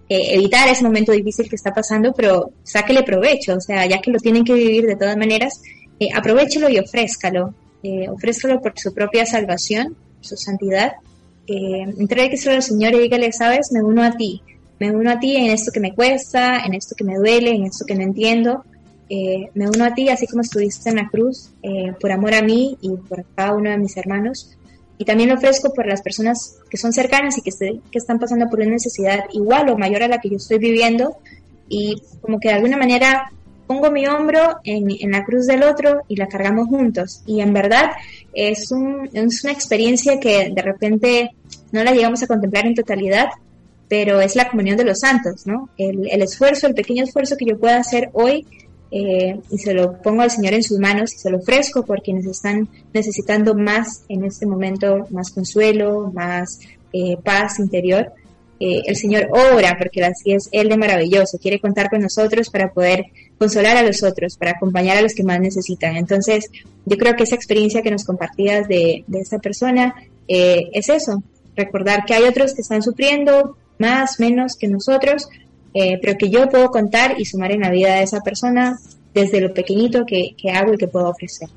[0.08, 4.10] eh, evitar ese momento difícil que está pasando, pero sáquele provecho, o sea, ya que
[4.10, 5.60] lo tienen que vivir de todas maneras,
[6.00, 10.92] eh, aprovechelo y ofrézcalo, eh, ofrézcalo por su propia salvación, su santidad,
[11.46, 14.40] eh, entrégueselo al Señor y dígale, sabes, me uno a ti,
[14.80, 17.64] me uno a ti en esto que me cuesta, en esto que me duele, en
[17.64, 18.64] esto que no entiendo,
[19.10, 21.50] eh, me uno a ti así como estuviste en la cruz,
[22.00, 24.56] por amor a mí y por cada uno de mis hermanos,
[24.98, 27.50] y también lo ofrezco por las personas que son cercanas y que,
[27.90, 31.16] que están pasando por una necesidad igual o mayor a la que yo estoy viviendo
[31.68, 33.30] y como que de alguna manera
[33.66, 37.22] pongo mi hombro en, en la cruz del otro y la cargamos juntos.
[37.26, 37.90] Y en verdad
[38.32, 41.30] es, un, es una experiencia que de repente
[41.72, 43.28] no la llegamos a contemplar en totalidad,
[43.88, 45.70] pero es la comunión de los santos, ¿no?
[45.78, 48.46] El, el esfuerzo, el pequeño esfuerzo que yo pueda hacer hoy
[48.90, 52.02] eh, y se lo pongo al Señor en sus manos y se lo ofrezco por
[52.02, 56.60] quienes están necesitando más en este momento, más consuelo, más
[56.92, 58.12] eh, paz interior.
[58.60, 62.72] Eh, el Señor obra porque así es Él de maravilloso, quiere contar con nosotros para
[62.72, 65.96] poder consolar a los otros, para acompañar a los que más necesitan.
[65.96, 66.48] Entonces,
[66.84, 69.94] yo creo que esa experiencia que nos compartías de, de esa persona
[70.26, 71.22] es eso,
[71.56, 75.28] recordar que hay otros que están sufriendo más, menos que nosotros,
[75.74, 78.78] eh, pero que yo puedo contar y sumar en la vida de esa persona
[79.12, 81.48] desde lo pequeñito que, que hago y que puedo ofrecer.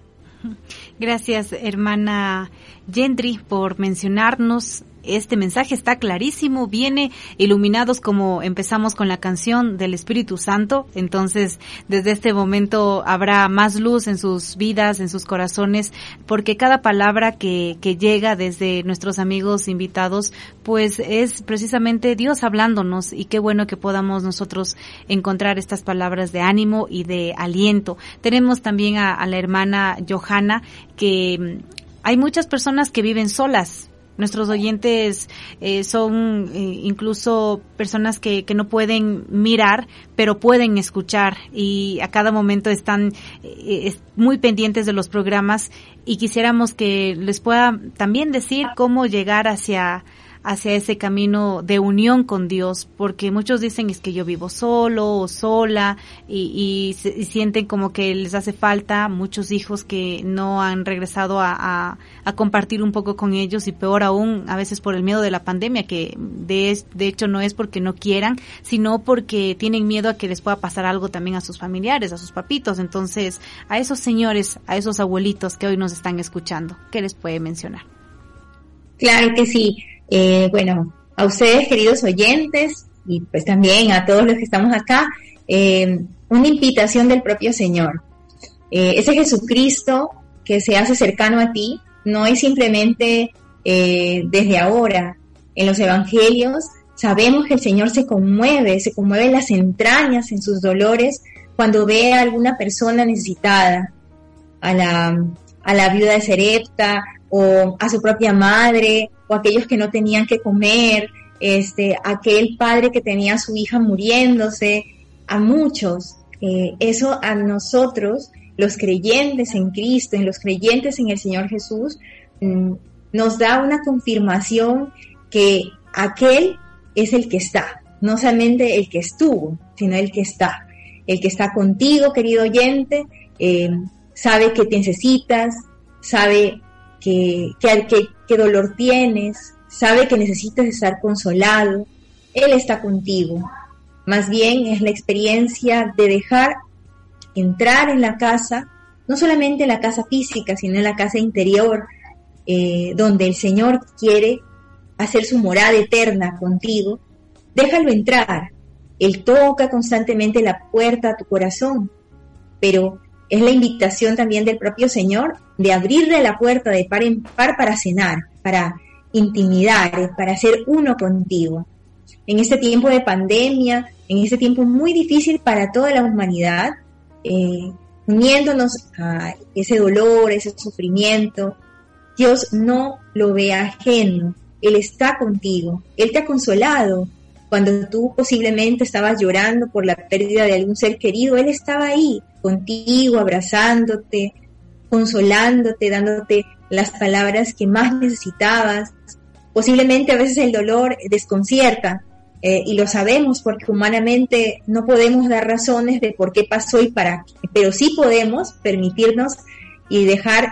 [0.99, 2.51] Gracias, hermana
[2.91, 4.83] Gendry, por mencionarnos
[5.15, 11.59] este mensaje está clarísimo, viene iluminados como empezamos con la canción del Espíritu Santo, entonces
[11.87, 15.93] desde este momento habrá más luz en sus vidas, en sus corazones,
[16.25, 23.13] porque cada palabra que, que llega desde nuestros amigos invitados, pues es precisamente Dios hablándonos.
[23.13, 24.75] Y qué bueno que podamos nosotros
[25.07, 27.97] encontrar estas palabras de ánimo y de aliento.
[28.21, 30.63] Tenemos también a, a la hermana Johanna
[30.95, 35.29] que mm, hay muchas personas que viven solas, Nuestros oyentes
[35.61, 42.09] eh, son eh, incluso personas que, que, no pueden mirar, pero pueden escuchar y a
[42.09, 45.71] cada momento están eh, muy pendientes de los programas
[46.05, 50.03] y quisiéramos que les pueda también decir cómo llegar hacia
[50.43, 55.17] hacia ese camino de unión con Dios, porque muchos dicen es que yo vivo solo
[55.17, 55.97] o sola
[56.27, 61.97] y, y, sienten como que les hace falta muchos hijos que no han regresado a,
[62.23, 65.31] a, compartir un poco con ellos y peor aún a veces por el miedo de
[65.31, 70.09] la pandemia, que de, de hecho no es porque no quieran, sino porque tienen miedo
[70.09, 72.79] a que les pueda pasar algo también a sus familiares, a sus papitos.
[72.79, 77.39] Entonces, a esos señores, a esos abuelitos que hoy nos están escuchando, ¿qué les puede
[77.39, 77.85] mencionar?
[78.97, 79.77] Claro que sí.
[80.09, 85.07] Eh, bueno, a ustedes, queridos oyentes, y pues también a todos los que estamos acá,
[85.47, 88.01] eh, una invitación del propio Señor.
[88.69, 90.11] Eh, ese Jesucristo
[90.43, 93.31] que se hace cercano a ti no es simplemente
[93.63, 95.17] desde ahora.
[95.55, 96.63] En los evangelios
[96.95, 101.21] sabemos que el Señor se conmueve, se conmueve las entrañas, en sus dolores,
[101.57, 103.91] cuando ve a alguna persona necesitada,
[104.61, 105.17] a la,
[105.63, 110.25] a la viuda de Serepta, o a su propia madre, o aquellos que no tenían
[110.25, 111.09] que comer,
[111.39, 114.85] este, aquel padre que tenía a su hija muriéndose,
[115.27, 116.17] a muchos.
[116.41, 121.99] Eh, eso a nosotros, los creyentes en Cristo, en los creyentes en el Señor Jesús,
[122.41, 122.73] mm,
[123.13, 124.93] nos da una confirmación
[125.29, 125.63] que
[125.93, 126.57] aquel
[126.95, 130.67] es el que está, no solamente el que estuvo, sino el que está.
[131.05, 133.05] El que está contigo, querido oyente,
[133.39, 133.69] eh,
[134.13, 135.55] sabe que te necesitas,
[136.01, 136.61] sabe
[136.99, 141.85] que, que, dolor tienes, sabe que necesitas estar consolado,
[142.33, 143.49] Él está contigo.
[144.05, 146.55] Más bien es la experiencia de dejar
[147.35, 148.69] entrar en la casa
[149.07, 151.87] no solamente en la casa física, sino en la casa interior,
[152.45, 154.41] eh, donde el Señor quiere
[154.97, 156.99] hacer su morada eterna contigo,
[157.55, 158.51] déjalo entrar.
[158.99, 161.89] Él toca constantemente la puerta a tu corazón,
[162.59, 167.23] pero es la invitación también del propio Señor de abrirle la puerta de par en
[167.23, 168.75] par para cenar, para
[169.11, 171.65] intimidar, para ser uno contigo.
[172.25, 176.71] En este tiempo de pandemia, en este tiempo muy difícil para toda la humanidad,
[177.23, 177.71] eh,
[178.05, 181.55] uniéndonos a ese dolor, ese sufrimiento,
[182.17, 187.07] Dios no lo ve ajeno, Él está contigo, Él te ha consolado.
[187.49, 192.21] Cuando tú posiblemente estabas llorando por la pérdida de algún ser querido, Él estaba ahí,
[192.41, 194.33] contigo, abrazándote,
[194.89, 198.93] consolándote, dándote las palabras que más necesitabas.
[199.53, 202.03] Posiblemente a veces el dolor desconcierta
[202.41, 206.91] eh, y lo sabemos porque humanamente no podemos dar razones de por qué pasó y
[206.91, 209.37] para qué, pero sí podemos permitirnos
[209.89, 210.49] y dejar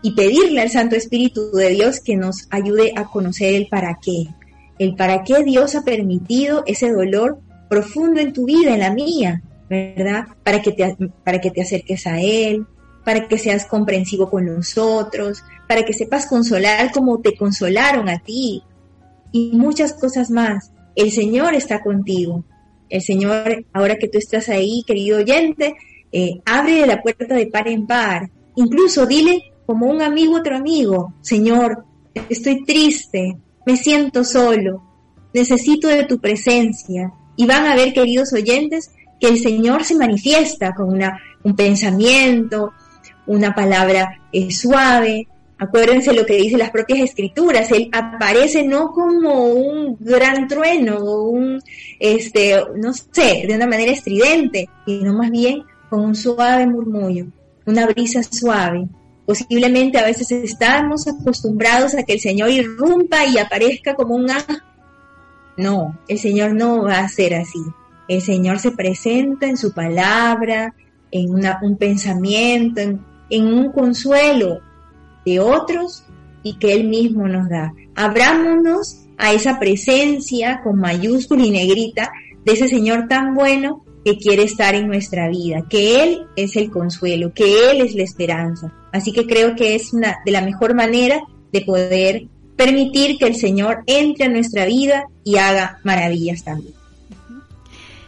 [0.00, 4.28] y pedirle al Santo Espíritu de Dios que nos ayude a conocer el para qué,
[4.78, 9.42] el para qué Dios ha permitido ese dolor profundo en tu vida, en la mía,
[9.68, 10.26] ¿verdad?
[10.42, 12.66] Para que te, para que te acerques a Él,
[13.04, 18.62] para que seas comprensivo con nosotros, para que sepas consolar como te consolaron a ti
[19.32, 20.72] y muchas cosas más.
[20.94, 22.44] El Señor está contigo.
[22.88, 25.74] El Señor, ahora que tú estás ahí, querido oyente,
[26.10, 28.30] eh, abre la puerta de par en par.
[28.56, 31.84] Incluso dile como un amigo otro amigo, Señor,
[32.30, 33.36] estoy triste,
[33.68, 34.82] me siento solo,
[35.34, 37.12] necesito de tu presencia.
[37.36, 38.90] Y van a ver, queridos oyentes,
[39.20, 40.98] que el Señor se manifiesta con
[41.42, 42.72] un pensamiento,
[43.26, 45.28] una palabra eh, suave.
[45.58, 51.28] Acuérdense lo que dicen las propias escrituras, Él aparece no como un gran trueno o
[51.28, 51.60] un,
[52.00, 57.26] este, no sé, de una manera estridente, sino más bien con un suave murmullo,
[57.66, 58.88] una brisa suave,
[59.28, 64.56] Posiblemente a veces estamos acostumbrados a que el Señor irrumpa y aparezca como un ángel.
[65.58, 67.60] No, el Señor no va a ser así.
[68.08, 70.74] El Señor se presenta en su palabra,
[71.10, 74.60] en un pensamiento, en, en un consuelo
[75.26, 76.06] de otros
[76.42, 77.74] y que Él mismo nos da.
[77.96, 82.10] Abrámonos a esa presencia con mayúscula y negrita
[82.46, 86.70] de ese Señor tan bueno que quiere estar en nuestra vida, que Él es el
[86.70, 88.72] consuelo, que Él es la esperanza.
[88.92, 91.20] Así que creo que es una de la mejor manera
[91.52, 92.26] de poder
[92.56, 96.74] permitir que el Señor entre a nuestra vida y haga maravillas también.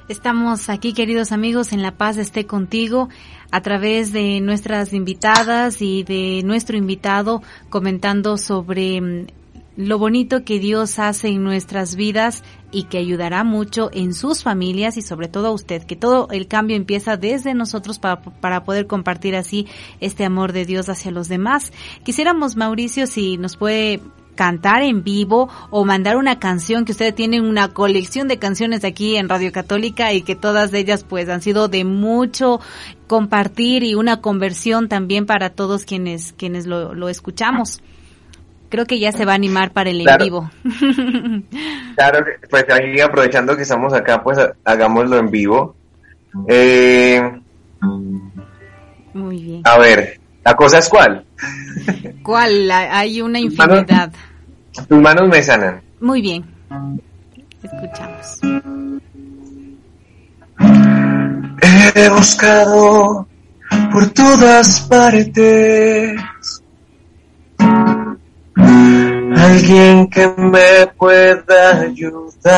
[0.09, 3.09] Estamos aquí, queridos amigos, en La Paz esté contigo
[3.53, 9.27] a través de nuestras invitadas y de nuestro invitado comentando sobre mm,
[9.81, 14.97] lo bonito que Dios hace en nuestras vidas y que ayudará mucho en sus familias
[14.97, 18.87] y sobre todo a usted, que todo el cambio empieza desde nosotros para, para poder
[18.87, 19.67] compartir así
[20.01, 21.73] este amor de Dios hacia los demás.
[22.05, 24.01] Quisiéramos, Mauricio, si nos puede
[24.35, 29.17] cantar en vivo o mandar una canción que ustedes tienen una colección de canciones aquí
[29.17, 32.61] en Radio Católica y que todas ellas pues han sido de mucho
[33.07, 37.83] compartir y una conversión también para todos quienes quienes lo, lo escuchamos.
[38.71, 40.49] Creo que ya se va a animar para el en vivo.
[41.97, 45.75] claro, pues ahí aprovechando que estamos acá, pues hagámoslo en vivo.
[46.49, 47.21] Eh,
[49.13, 49.63] Muy bien.
[49.65, 51.25] A ver, ¿la cosa es cuál?
[52.23, 52.71] ¿Cuál?
[52.71, 54.13] Hay una infinidad.
[54.89, 55.83] tus manos me sanan.
[56.01, 56.45] Muy bien.
[57.65, 58.39] Escuchamos.
[61.97, 63.27] He buscado
[63.91, 66.21] por todas partes
[68.57, 72.51] alguien que me pueda ayudar.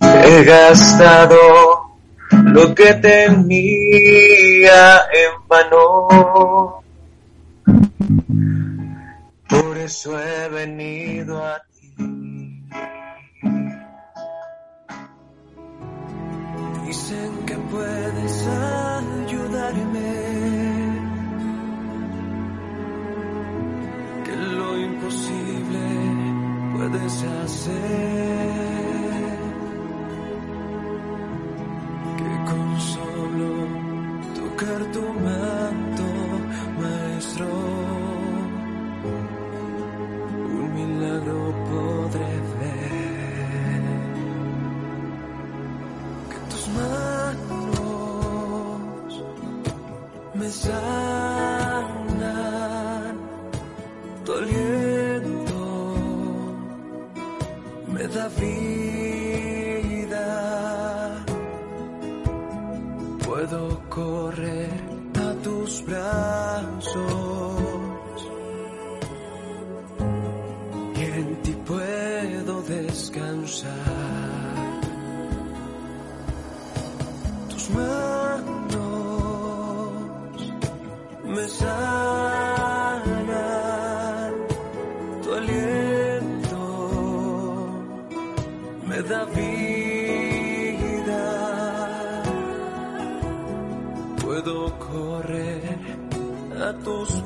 [0.00, 1.88] He gastado
[2.30, 6.82] lo que tenía en vano.
[9.48, 11.94] Por eso he venido a ti.
[16.86, 18.37] Dicen que puedes
[19.68, 20.28] ayudarme.
[24.78, 25.78] imposible
[26.76, 27.78] puedes hacer.
[32.18, 33.50] Que con solo
[34.38, 36.06] tocar tu manto,
[36.80, 37.46] maestro,
[40.58, 41.40] un milagro
[41.70, 43.82] podré ver.
[46.30, 46.68] Que tus
[57.92, 59.17] me vida.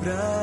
[0.03, 0.42] pra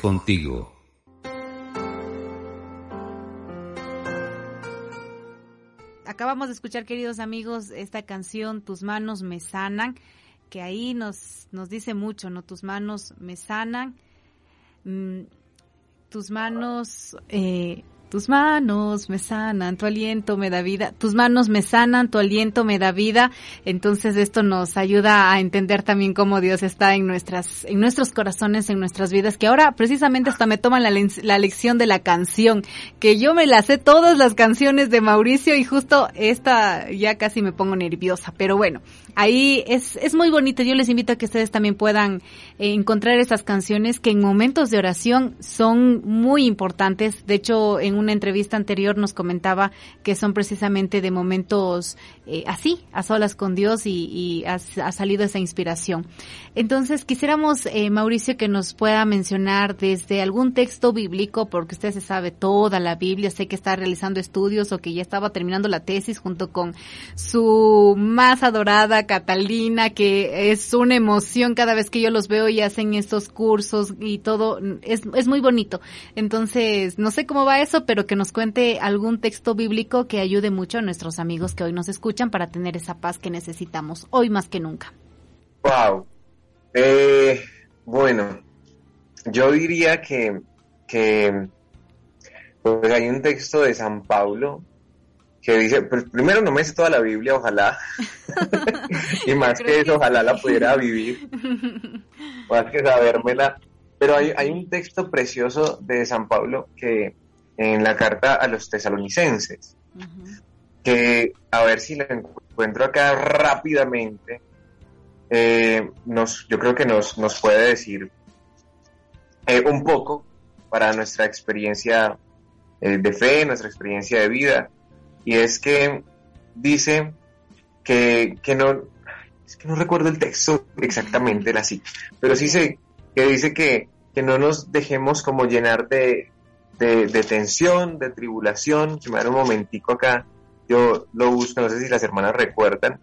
[0.00, 0.72] contigo.
[6.06, 9.96] Acabamos de escuchar, queridos amigos, esta canción Tus manos me sanan,
[10.50, 12.42] que ahí nos, nos dice mucho, ¿no?
[12.42, 13.96] Tus manos me sanan,
[14.84, 15.22] mm,
[16.10, 21.62] tus manos eh, tus manos me sanan, tu aliento me da vida, tus manos me
[21.62, 23.30] sanan, tu aliento me da vida.
[23.64, 28.68] Entonces esto nos ayuda a entender también cómo Dios está en nuestras, en nuestros corazones,
[28.68, 30.90] en nuestras vidas, que ahora precisamente hasta me toman la,
[31.22, 32.60] la lección de la canción,
[32.98, 37.40] que yo me la sé todas las canciones de Mauricio y justo esta ya casi
[37.40, 38.82] me pongo nerviosa, pero bueno,
[39.14, 40.62] ahí es, es muy bonito.
[40.62, 42.22] Yo les invito a que ustedes también puedan
[42.58, 47.26] eh, encontrar esas canciones que en momentos de oración son muy importantes.
[47.26, 51.96] De hecho, en una entrevista anterior nos comentaba que son precisamente de momentos
[52.26, 56.06] eh, así, a solas con Dios y, ha, salido esa inspiración.
[56.54, 62.00] Entonces, quisiéramos, eh, Mauricio, que nos pueda mencionar desde algún texto bíblico, porque usted se
[62.00, 65.80] sabe toda la Biblia, sé que está realizando estudios o que ya estaba terminando la
[65.80, 66.74] tesis junto con
[67.14, 72.60] su más adorada Catalina, que es una emoción cada vez que yo los veo y
[72.60, 75.80] hacen estos cursos y todo, es, es muy bonito.
[76.14, 80.50] Entonces, no sé cómo va eso, pero que nos cuente algún texto bíblico que ayude
[80.50, 84.30] mucho a nuestros amigos que hoy nos escuchan para tener esa paz que necesitamos hoy
[84.30, 84.92] más que nunca.
[85.62, 86.06] Wow.
[86.74, 87.42] Eh,
[87.84, 88.40] bueno,
[89.26, 90.40] yo diría que,
[90.86, 91.48] que
[92.62, 94.62] pues hay un texto de San Pablo
[95.42, 97.76] que dice, pues primero no me sé toda la Biblia, ojalá,
[99.26, 101.28] y más que eso, ojalá la pudiera vivir,
[102.48, 103.58] más que sabérmela,
[103.98, 107.16] pero hay, hay un texto precioso de San Pablo que
[107.56, 109.76] en la carta a los tesalonicenses,
[110.84, 114.40] que a ver si la encuentro acá rápidamente,
[115.28, 118.10] eh, nos, yo creo que nos, nos puede decir
[119.46, 120.24] eh, un poco
[120.70, 122.16] para nuestra experiencia
[122.80, 124.70] eh, de fe, nuestra experiencia de vida,
[125.24, 126.02] y es que
[126.54, 127.12] dice
[127.84, 128.82] que, que no,
[129.46, 132.78] es que no recuerdo el texto exactamente, la cita, pero sí sé
[133.14, 136.32] que dice que, que no nos dejemos como llenar de,
[136.78, 139.00] de, tensión, de tribulación.
[139.00, 140.26] Si me dan un momentico acá,
[140.68, 142.98] yo lo busco, no sé si las hermanas recuerdan.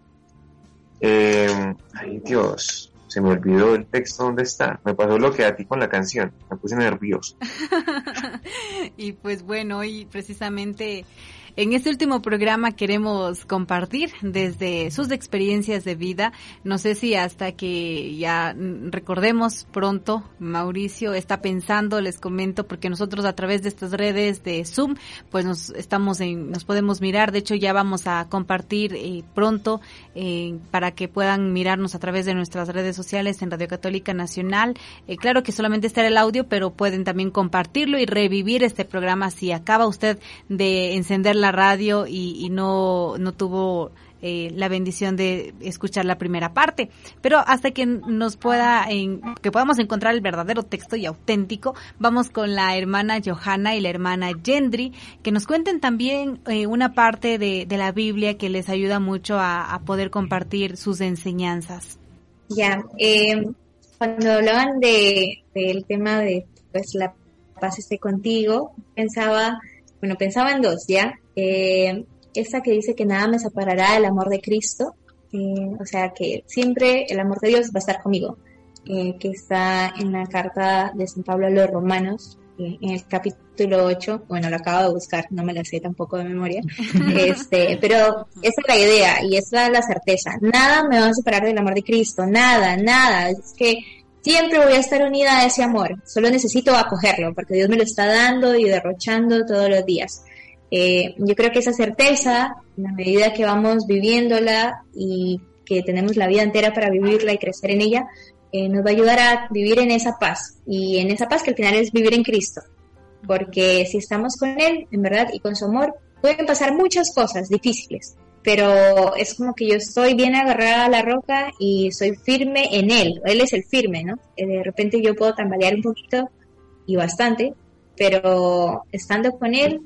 [1.00, 4.80] Eh, ay Dios, se me olvidó el texto dónde está.
[4.84, 7.36] Me pasó lo que a ti con la canción, me puse nervioso.
[8.96, 11.04] y pues bueno, y precisamente
[11.56, 16.32] en este último programa queremos compartir desde sus experiencias de vida.
[16.64, 18.54] No sé si hasta que ya
[18.90, 24.64] recordemos pronto, Mauricio está pensando, les comento, porque nosotros a través de estas redes de
[24.64, 24.96] Zoom,
[25.30, 27.32] pues nos estamos en, nos podemos mirar.
[27.32, 29.80] De hecho, ya vamos a compartir eh, pronto
[30.14, 34.74] eh, para que puedan mirarnos a través de nuestras redes sociales en Radio Católica Nacional.
[35.06, 39.30] Eh, claro que solamente estará el audio, pero pueden también compartirlo y revivir este programa
[39.30, 45.54] si acaba usted de encender la radio y, no, no tuvo eh, la bendición de
[45.60, 46.90] escuchar la primera parte.
[47.20, 52.30] Pero hasta que nos pueda, en, que podamos encontrar el verdadero texto y auténtico, vamos
[52.30, 57.38] con la hermana Johanna y la hermana Gendry, que nos cuenten también eh, una parte
[57.38, 61.98] de, la Biblia que les ayuda mucho a, poder compartir sus enseñanzas.
[62.50, 63.42] Ya, eh,
[63.96, 67.14] cuando hablaban de, del tema de pues la
[67.60, 69.60] paz esté contigo, pensaba,
[70.00, 71.19] bueno, pensaba en dos, ¿ya?
[71.36, 72.04] Eh,
[72.34, 74.94] esta que dice que nada me separará del amor de Cristo,
[75.32, 78.38] eh, o sea que siempre el amor de Dios va a estar conmigo,
[78.86, 83.06] eh, que está en la carta de San Pablo a los romanos, eh, en el
[83.06, 86.62] capítulo 8, bueno, lo acabo de buscar, no me la sé tampoco de memoria,
[87.16, 91.14] este, pero esa es la idea y esa es la certeza, nada me va a
[91.14, 93.78] separar del amor de Cristo, nada, nada, es que
[94.20, 97.82] siempre voy a estar unida a ese amor, solo necesito acogerlo, porque Dios me lo
[97.82, 100.22] está dando y derrochando todos los días.
[100.70, 106.16] Eh, yo creo que esa certeza, en la medida que vamos viviéndola y que tenemos
[106.16, 108.06] la vida entera para vivirla y crecer en ella,
[108.52, 111.50] eh, nos va a ayudar a vivir en esa paz y en esa paz que
[111.50, 112.60] al final es vivir en Cristo.
[113.26, 117.48] Porque si estamos con Él, en verdad, y con su amor, pueden pasar muchas cosas
[117.48, 122.68] difíciles, pero es como que yo estoy bien agarrada a la roca y soy firme
[122.72, 123.20] en Él.
[123.24, 124.18] Él es el firme, ¿no?
[124.36, 126.30] Eh, de repente yo puedo tambalear un poquito
[126.86, 127.54] y bastante,
[127.96, 129.82] pero estando con Él,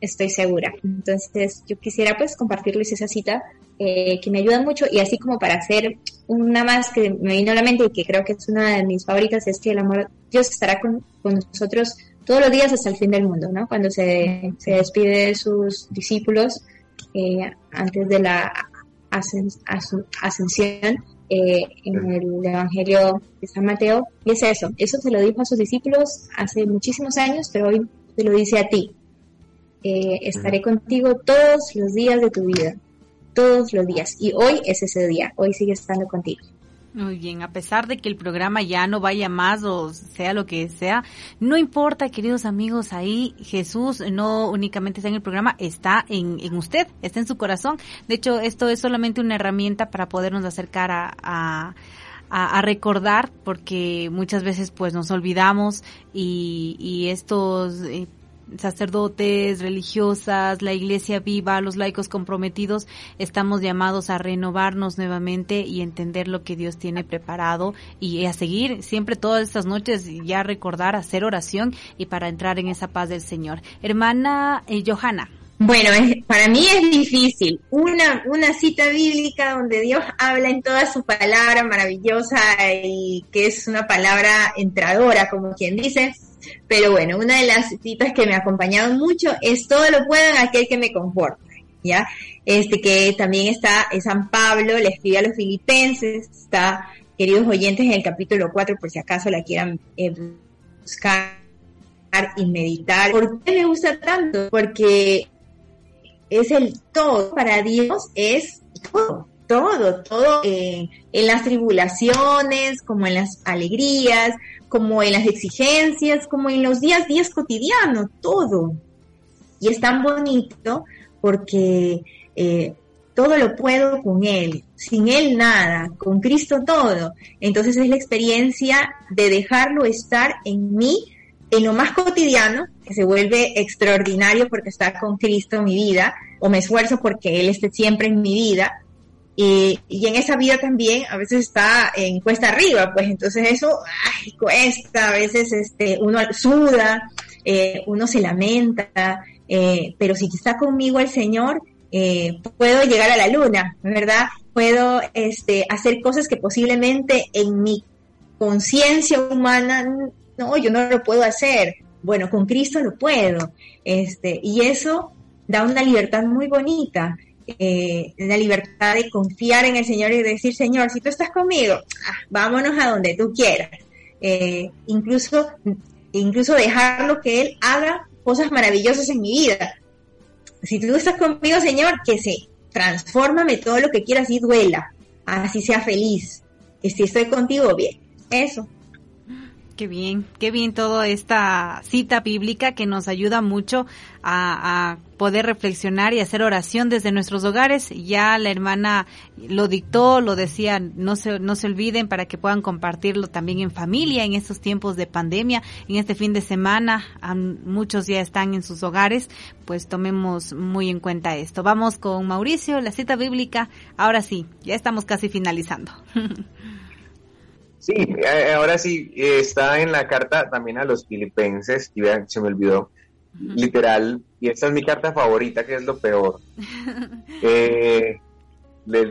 [0.00, 0.72] estoy segura.
[0.82, 3.42] Entonces, yo quisiera pues compartirles esa cita
[3.78, 7.52] eh, que me ayuda mucho y así como para hacer una más que me vino
[7.52, 9.78] a la mente y que creo que es una de mis favoritas es que el
[9.78, 11.94] amor Dios estará con, nosotros
[12.24, 13.68] todos los días hasta el fin del mundo, ¿no?
[13.68, 16.62] Cuando se, se despide de sus discípulos
[17.12, 18.50] eh, antes de la
[19.10, 20.96] ascensión
[21.28, 25.44] eh, en el Evangelio de San Mateo y es eso, eso se lo dijo a
[25.44, 27.86] sus discípulos hace muchísimos años, pero hoy
[28.16, 28.95] te lo dice a ti,
[29.82, 32.76] eh, estaré contigo todos los días de tu vida,
[33.34, 34.16] todos los días.
[34.18, 36.44] Y hoy es ese día, hoy sigue estando contigo.
[36.96, 40.46] Muy bien, a pesar de que el programa ya no vaya más o sea lo
[40.46, 41.04] que sea,
[41.40, 46.56] no importa, queridos amigos, ahí Jesús no únicamente está en el programa, está en, en
[46.56, 47.76] usted, está en su corazón.
[48.08, 51.74] De hecho, esto es solamente una herramienta para podernos acercar a,
[52.28, 58.08] a recordar porque muchas veces pues nos olvidamos y, y estos eh,
[58.58, 62.86] sacerdotes, religiosas, la iglesia viva, los laicos comprometidos,
[63.18, 68.82] estamos llamados a renovarnos nuevamente y entender lo que Dios tiene preparado y a seguir
[68.82, 73.20] siempre todas estas noches ya recordar, hacer oración y para entrar en esa paz del
[73.20, 73.60] Señor.
[73.82, 75.28] Hermana eh, Johanna.
[75.58, 75.90] Bueno,
[76.26, 77.60] para mí es difícil.
[77.70, 82.38] Una, una cita bíblica donde Dios habla en toda su palabra maravillosa
[82.84, 86.12] y que es una palabra entradora, como quien dice,
[86.68, 90.30] pero bueno, una de las citas que me ha acompañado mucho es todo lo puedo
[90.30, 91.42] en aquel que me conforta,
[91.82, 92.06] ¿ya?
[92.44, 97.86] Este que también está en San Pablo, le escribe a los filipenses, está, queridos oyentes,
[97.86, 100.14] en el capítulo 4, por si acaso la quieran eh,
[100.82, 101.38] buscar
[102.36, 103.10] y meditar.
[103.10, 104.48] ¿Por qué me gusta tanto?
[104.50, 105.28] Porque
[106.30, 108.62] es el todo, para Dios es
[108.92, 114.34] todo todo, todo eh, en las tribulaciones, como en las alegrías,
[114.68, 118.74] como en las exigencias, como en los días, días cotidianos, todo.
[119.60, 120.84] Y es tan bonito
[121.20, 122.02] porque
[122.34, 122.74] eh,
[123.14, 127.14] todo lo puedo con Él, sin Él nada, con Cristo todo.
[127.40, 131.12] Entonces es la experiencia de dejarlo estar en mí,
[131.50, 136.14] en lo más cotidiano, que se vuelve extraordinario porque está con Cristo en mi vida,
[136.40, 138.82] o me esfuerzo porque Él esté siempre en mi vida,
[139.36, 143.78] y, en esa vida también a veces está en cuesta arriba, pues entonces eso
[144.38, 147.10] cuesta, a veces este, uno suda,
[147.44, 151.62] eh, uno se lamenta, eh, pero si está conmigo el Señor,
[151.92, 154.26] eh, puedo llegar a la luna, ¿verdad?
[154.54, 157.84] Puedo este, hacer cosas que posiblemente en mi
[158.38, 159.86] conciencia humana,
[160.38, 161.76] no, yo no lo puedo hacer.
[162.02, 163.52] Bueno, con Cristo lo puedo.
[163.84, 165.12] Este, y eso
[165.46, 167.16] da una libertad muy bonita
[167.46, 171.74] eh, la libertad de confiar en el Señor y decir, Señor, si tú estás conmigo,
[171.74, 173.70] ah, vámonos a donde tú quieras.
[174.20, 175.48] Eh, incluso,
[176.12, 179.74] incluso dejarlo que Él haga cosas maravillosas en mi vida.
[180.62, 182.36] Si tú estás conmigo, Señor, que se
[182.72, 184.92] transfórmame todo lo que quieras y duela,
[185.24, 186.42] así sea feliz.
[186.82, 188.00] Que si estoy contigo, bien.
[188.30, 188.68] Eso.
[189.76, 193.84] Qué bien, qué bien toda esta cita bíblica que nos ayuda mucho
[194.22, 197.88] a, poder reflexionar y hacer oración desde nuestros hogares.
[197.90, 199.06] Ya la hermana
[199.36, 203.70] lo dictó, lo decía, no se, no se olviden para que puedan compartirlo también en
[203.70, 205.62] familia en estos tiempos de pandemia.
[205.88, 207.04] En este fin de semana
[207.64, 209.30] muchos ya están en sus hogares,
[209.64, 211.62] pues tomemos muy en cuenta esto.
[211.62, 213.70] Vamos con Mauricio, la cita bíblica.
[213.96, 215.92] Ahora sí, ya estamos casi finalizando.
[217.86, 222.40] Sí, eh, ahora sí, está en la carta también a los filipenses, y vean, se
[222.40, 222.90] me olvidó,
[223.38, 226.40] literal, y esta es mi carta favorita, que es lo peor.
[227.42, 228.18] eh,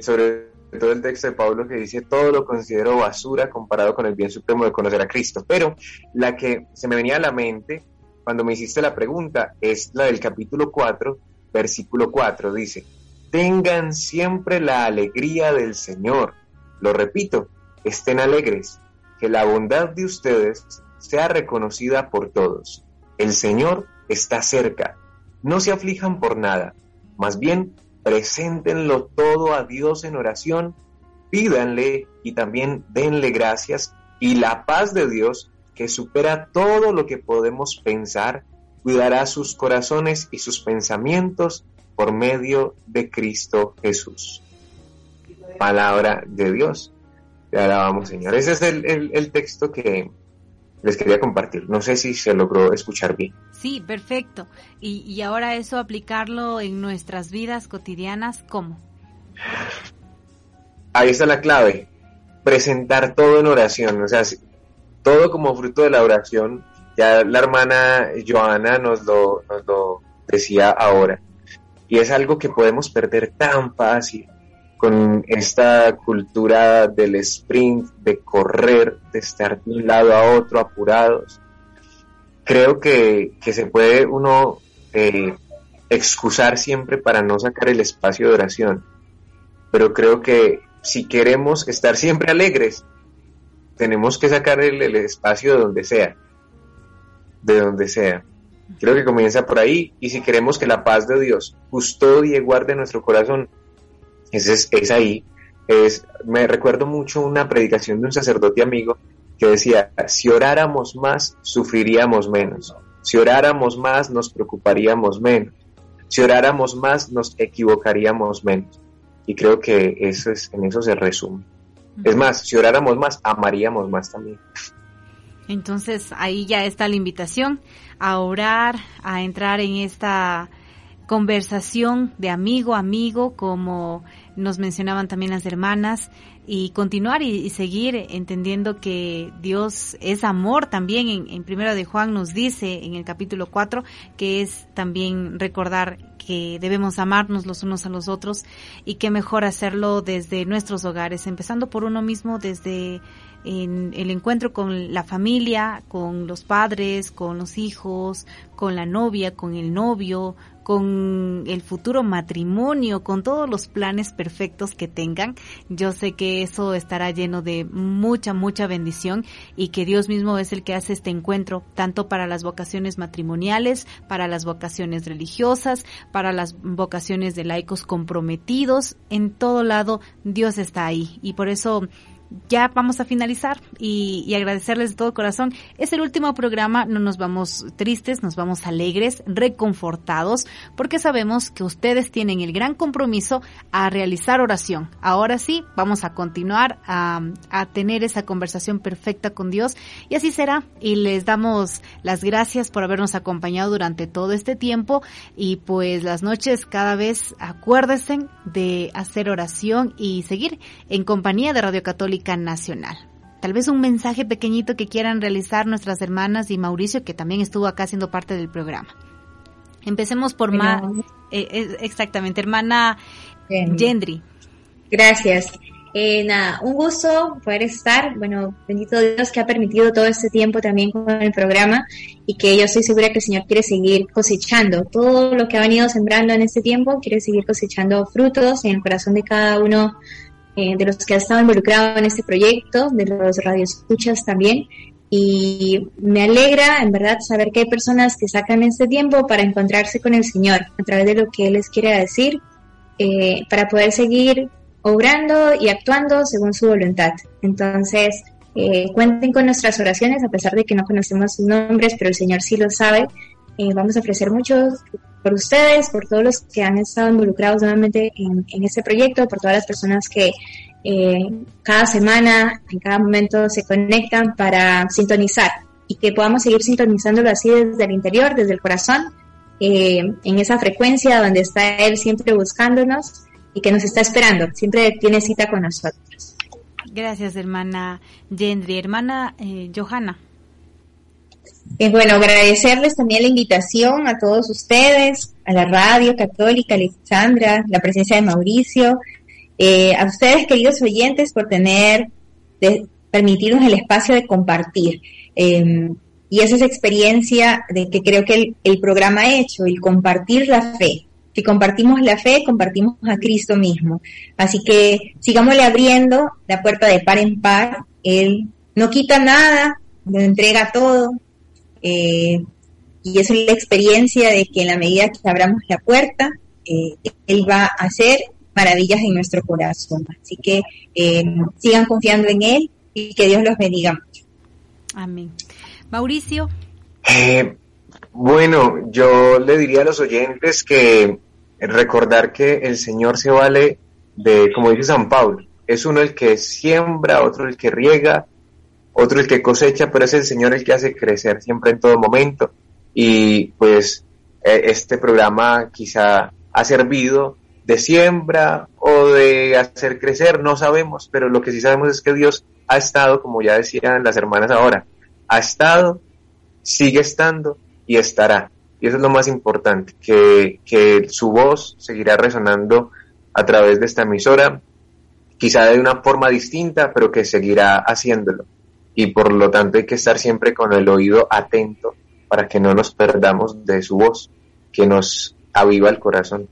[0.01, 0.47] sobre
[0.77, 4.29] todo el texto de Pablo que dice, todo lo considero basura comparado con el bien
[4.29, 5.45] supremo de conocer a Cristo.
[5.47, 5.77] Pero
[6.13, 7.81] la que se me venía a la mente
[8.25, 11.17] cuando me hiciste la pregunta es la del capítulo 4,
[11.53, 12.83] versículo 4, dice,
[13.31, 16.33] tengan siempre la alegría del Señor.
[16.81, 17.47] Lo repito,
[17.85, 18.81] estén alegres,
[19.19, 20.65] que la bondad de ustedes
[20.97, 22.83] sea reconocida por todos.
[23.17, 24.97] El Señor está cerca.
[25.41, 26.73] No se aflijan por nada,
[27.17, 30.75] más bien preséntenlo todo a Dios en oración,
[31.29, 37.17] pídanle y también denle gracias y la paz de Dios, que supera todo lo que
[37.17, 38.43] podemos pensar,
[38.83, 41.65] cuidará sus corazones y sus pensamientos
[41.95, 44.41] por medio de Cristo Jesús.
[45.57, 46.93] Palabra de Dios.
[47.55, 48.35] Te alabamos, Señor.
[48.35, 50.11] Ese es el, texto que
[50.83, 51.69] les quería compartir.
[51.69, 53.33] No sé si se logró escuchar bien.
[53.53, 54.47] Sí, perfecto.
[54.81, 58.77] Y, y ahora eso aplicarlo en nuestras vidas cotidianas, ¿cómo?
[60.91, 61.87] Ahí está la clave.
[62.43, 64.01] Presentar todo en oración.
[64.01, 64.23] O sea,
[65.01, 66.61] todo como fruto de la oración.
[66.97, 71.21] Ya la hermana Joana nos lo, nos lo decía ahora.
[71.87, 74.27] Y es algo que podemos perder tan fácil
[74.85, 81.41] con esta cultura del sprint, de correr, de estar de un lado a otro apurados.
[82.43, 84.59] Creo que, se puede uno
[84.93, 85.35] eh,
[85.89, 88.85] excusar siempre para no sacar el espacio de oración,
[89.71, 92.85] pero creo que si queremos estar siempre alegres,
[93.77, 96.15] tenemos que sacar el, el espacio de donde sea,
[97.41, 98.23] de donde sea.
[98.79, 102.39] Creo que comienza por ahí y si queremos que la paz de Dios custodie y
[102.39, 103.49] guarde nuestro corazón,
[104.35, 105.23] es, es ahí
[105.67, 108.97] es, me recuerdo mucho una predicación de un sacerdote amigo
[109.37, 112.75] que decía, si oráramos más, sufriríamos menos.
[113.01, 115.53] Si oráramos más, nos preocuparíamos menos.
[116.07, 118.79] Si oráramos más, nos equivocaríamos menos.
[119.25, 121.43] Y creo que eso es, en eso se resume.
[122.03, 124.39] Es más, si oráramos más, amaríamos más también.
[125.47, 127.59] Entonces ahí ya está la invitación
[127.99, 130.49] a orar, a entrar en esta
[131.07, 134.03] conversación de amigo a amigo, como
[134.35, 136.11] nos mencionaban también las hermanas,
[136.47, 141.09] y continuar y, seguir entendiendo que Dios es amor también.
[141.09, 143.83] En, en, Primero de Juan nos dice en el capítulo 4
[144.17, 148.45] que es también recordar que debemos amarnos los unos a los otros
[148.83, 153.01] y que mejor hacerlo desde nuestros hogares, empezando por uno mismo desde
[153.43, 158.25] en el encuentro con la familia, con los padres, con los hijos,
[158.55, 160.35] con la novia, con el novio,
[160.65, 165.35] con el futuro matrimonio, con todos los planes perfectos que tengan.
[165.69, 170.51] Yo sé que eso estará lleno de mucha, mucha bendición y que Dios mismo es
[170.53, 176.33] el que hace este encuentro, tanto para las vocaciones matrimoniales, para las vocaciones religiosas, para
[176.33, 178.97] las vocaciones de laicos comprometidos.
[179.11, 181.87] En todo lado Dios está ahí y por eso
[182.49, 185.53] ya vamos a finalizar y, agradecerles de todo corazón.
[185.77, 190.45] Es el último programa, no nos vamos tristes, nos vamos alegres, reconfortados,
[190.75, 194.89] porque sabemos que ustedes tienen el gran compromiso a realizar oración.
[195.01, 199.75] Ahora sí, vamos a continuar a, a tener esa conversación perfecta con Dios
[200.09, 200.63] y así será.
[200.79, 205.01] Y les damos las gracias por habernos acompañado durante todo este tiempo
[205.35, 210.59] y pues las noches cada vez acuérdense de hacer oración y seguir
[210.89, 212.97] en compañía de Radio Católica Nacional.
[213.41, 217.67] Tal vez un mensaje pequeñito que quieran realizar nuestras hermanas y Mauricio, que también estuvo
[217.67, 218.89] acá siendo parte del programa.
[219.85, 220.81] Empecemos por más
[221.31, 222.97] eh, exactamente, hermana
[223.49, 224.21] Gendry.
[224.89, 225.59] Gracias.
[225.97, 228.17] Eh, nada, un gusto poder estar.
[228.17, 231.85] Bueno, bendito Dios que ha permitido todo este tiempo también con el programa
[232.25, 235.61] y que yo estoy segura que el Señor quiere seguir cosechando todo lo que ha
[235.61, 239.93] venido sembrando en este tiempo, quiere seguir cosechando frutos en el corazón de cada uno
[240.55, 244.67] eh, de los que han estado involucrados en este proyecto, de los radioescuchas también.
[245.09, 249.99] Y me alegra, en verdad, saber que hay personas que sacan este tiempo para encontrarse
[249.99, 252.39] con el Señor a través de lo que Él les quiere decir,
[252.97, 254.49] eh, para poder seguir
[254.81, 257.11] obrando y actuando según su voluntad.
[257.41, 258.23] Entonces,
[258.55, 262.15] eh, cuenten con nuestras oraciones, a pesar de que no conocemos sus nombres, pero el
[262.15, 263.07] Señor sí lo sabe.
[263.73, 264.83] Vamos a ofrecer muchos
[265.25, 269.57] por ustedes, por todos los que han estado involucrados nuevamente en, este proyecto, por todas
[269.57, 270.31] las personas que
[270.83, 271.17] eh,
[271.63, 275.49] cada semana, en cada momento se conectan para sintonizar
[275.87, 279.13] y que podamos seguir sintonizándolo así desde el interior, desde el corazón,
[279.59, 283.23] eh, en esa frecuencia donde está Él siempre buscándonos
[283.55, 286.35] y que nos está esperando, siempre tiene cita con nosotros.
[286.91, 287.99] Gracias, hermana
[288.29, 288.77] Gendry.
[288.77, 290.19] Hermana eh, Johanna.
[291.77, 297.79] Eh, bueno, agradecerles también la invitación a todos ustedes, a la radio católica, Alexandra, la
[297.79, 298.99] presencia de Mauricio,
[299.57, 302.07] eh, a ustedes queridos oyentes por tener,
[302.61, 305.01] de, permitirnos el espacio de compartir.
[305.35, 305.95] Em,
[306.29, 310.47] y esa es experiencia de que creo que el, el programa ha hecho, el compartir
[310.47, 311.05] la fe.
[311.33, 314.01] Si compartimos la fe, compartimos a Cristo mismo.
[314.37, 317.79] Así que sigámosle abriendo la puerta de par en par.
[318.03, 321.11] Él no quita nada, lo entrega todo,
[321.87, 322.43] eh,
[323.03, 326.31] y es la experiencia de que en la medida que abramos la puerta,
[326.65, 326.95] eh,
[327.27, 328.17] Él va a hacer
[328.55, 330.03] maravillas en nuestro corazón.
[330.19, 330.63] Así que
[330.95, 331.23] eh,
[331.59, 334.25] sigan confiando en Él y que Dios los bendiga mucho.
[334.95, 335.31] Amén.
[335.91, 336.49] Mauricio.
[338.11, 341.19] bueno, yo le diría a los oyentes que
[341.59, 343.77] recordar que el Señor se vale
[344.15, 348.25] de, como dice San Pablo, es uno el que siembra, otro el que riega,
[348.97, 351.99] otro el que cosecha, pero es el Señor el que hace crecer siempre en todo
[351.99, 352.51] momento.
[352.93, 354.05] Y pues
[354.41, 357.35] e, este programa quizá ha servido
[357.65, 362.13] de siembra o de hacer crecer, no sabemos, pero lo que sí sabemos es que
[362.13, 364.85] Dios ha estado, como ya decían las hermanas ahora,
[365.27, 365.99] ha estado,
[366.61, 368.49] sigue estando y estará.
[368.79, 372.91] Y eso es lo más importante, que, que su voz seguirá resonando
[373.33, 374.61] a través de esta emisora,
[375.37, 378.45] quizá de una forma distinta, pero que seguirá haciéndolo
[378.95, 381.95] y por lo tanto hay que estar siempre con el oído atento
[382.27, 384.31] para que no nos perdamos de su voz,
[384.71, 386.47] que nos aviva el corazón.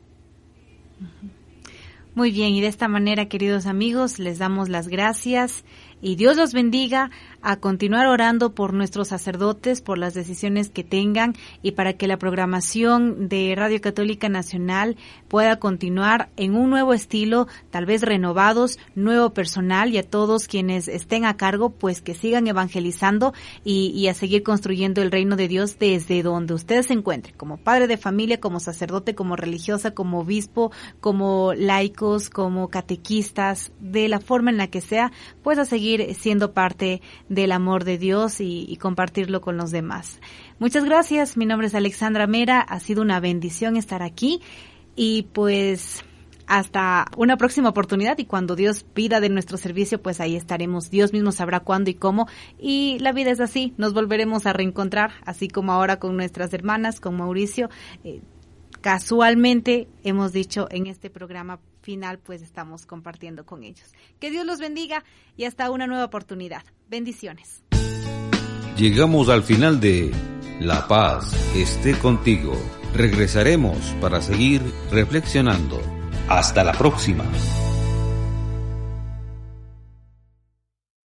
[2.15, 5.63] Muy bien, y de esta manera, queridos amigos, les damos las gracias
[6.03, 7.09] y Dios los bendiga
[7.41, 12.17] a continuar orando por nuestros sacerdotes, por las decisiones que tengan y para que la
[12.17, 14.97] programación de Radio Católica Nacional
[15.29, 20.89] pueda continuar en un nuevo estilo, tal vez renovados, nuevo personal y a todos quienes
[20.89, 23.33] estén a cargo, pues que sigan evangelizando
[23.63, 27.87] y, a seguir construyendo el reino de Dios desde donde usted se encuentre, como padre
[27.87, 34.51] de familia, como sacerdote, como religiosa, como obispo, como laicos, como catequistas, de la forma
[34.51, 39.41] en la que sea, pues a seguir siendo parte del amor de Dios y, compartirlo
[39.41, 40.19] con los demás.
[40.59, 44.41] Muchas gracias, mi nombre es Alexandra Mera, ha sido una bendición estar aquí
[44.95, 46.03] y pues
[46.47, 50.89] hasta una próxima oportunidad y cuando Dios pida de nuestro servicio, pues ahí estaremos.
[50.89, 52.27] Dios mismo sabrá cuándo y cómo.
[52.59, 56.99] Y la vida es así, nos volveremos a reencontrar, así como ahora con nuestras hermanas,
[56.99, 57.69] con Mauricio.
[58.03, 58.21] Eh,
[58.81, 63.93] casualmente hemos dicho en este programa final, pues estamos compartiendo con ellos.
[64.19, 65.03] Que Dios los bendiga
[65.37, 66.63] y hasta una nueva oportunidad.
[66.89, 67.63] Bendiciones.
[68.77, 70.11] Llegamos al final de
[70.59, 72.53] La paz esté contigo.
[72.95, 74.61] Regresaremos para seguir
[74.91, 75.81] reflexionando.
[76.27, 77.25] Hasta la próxima.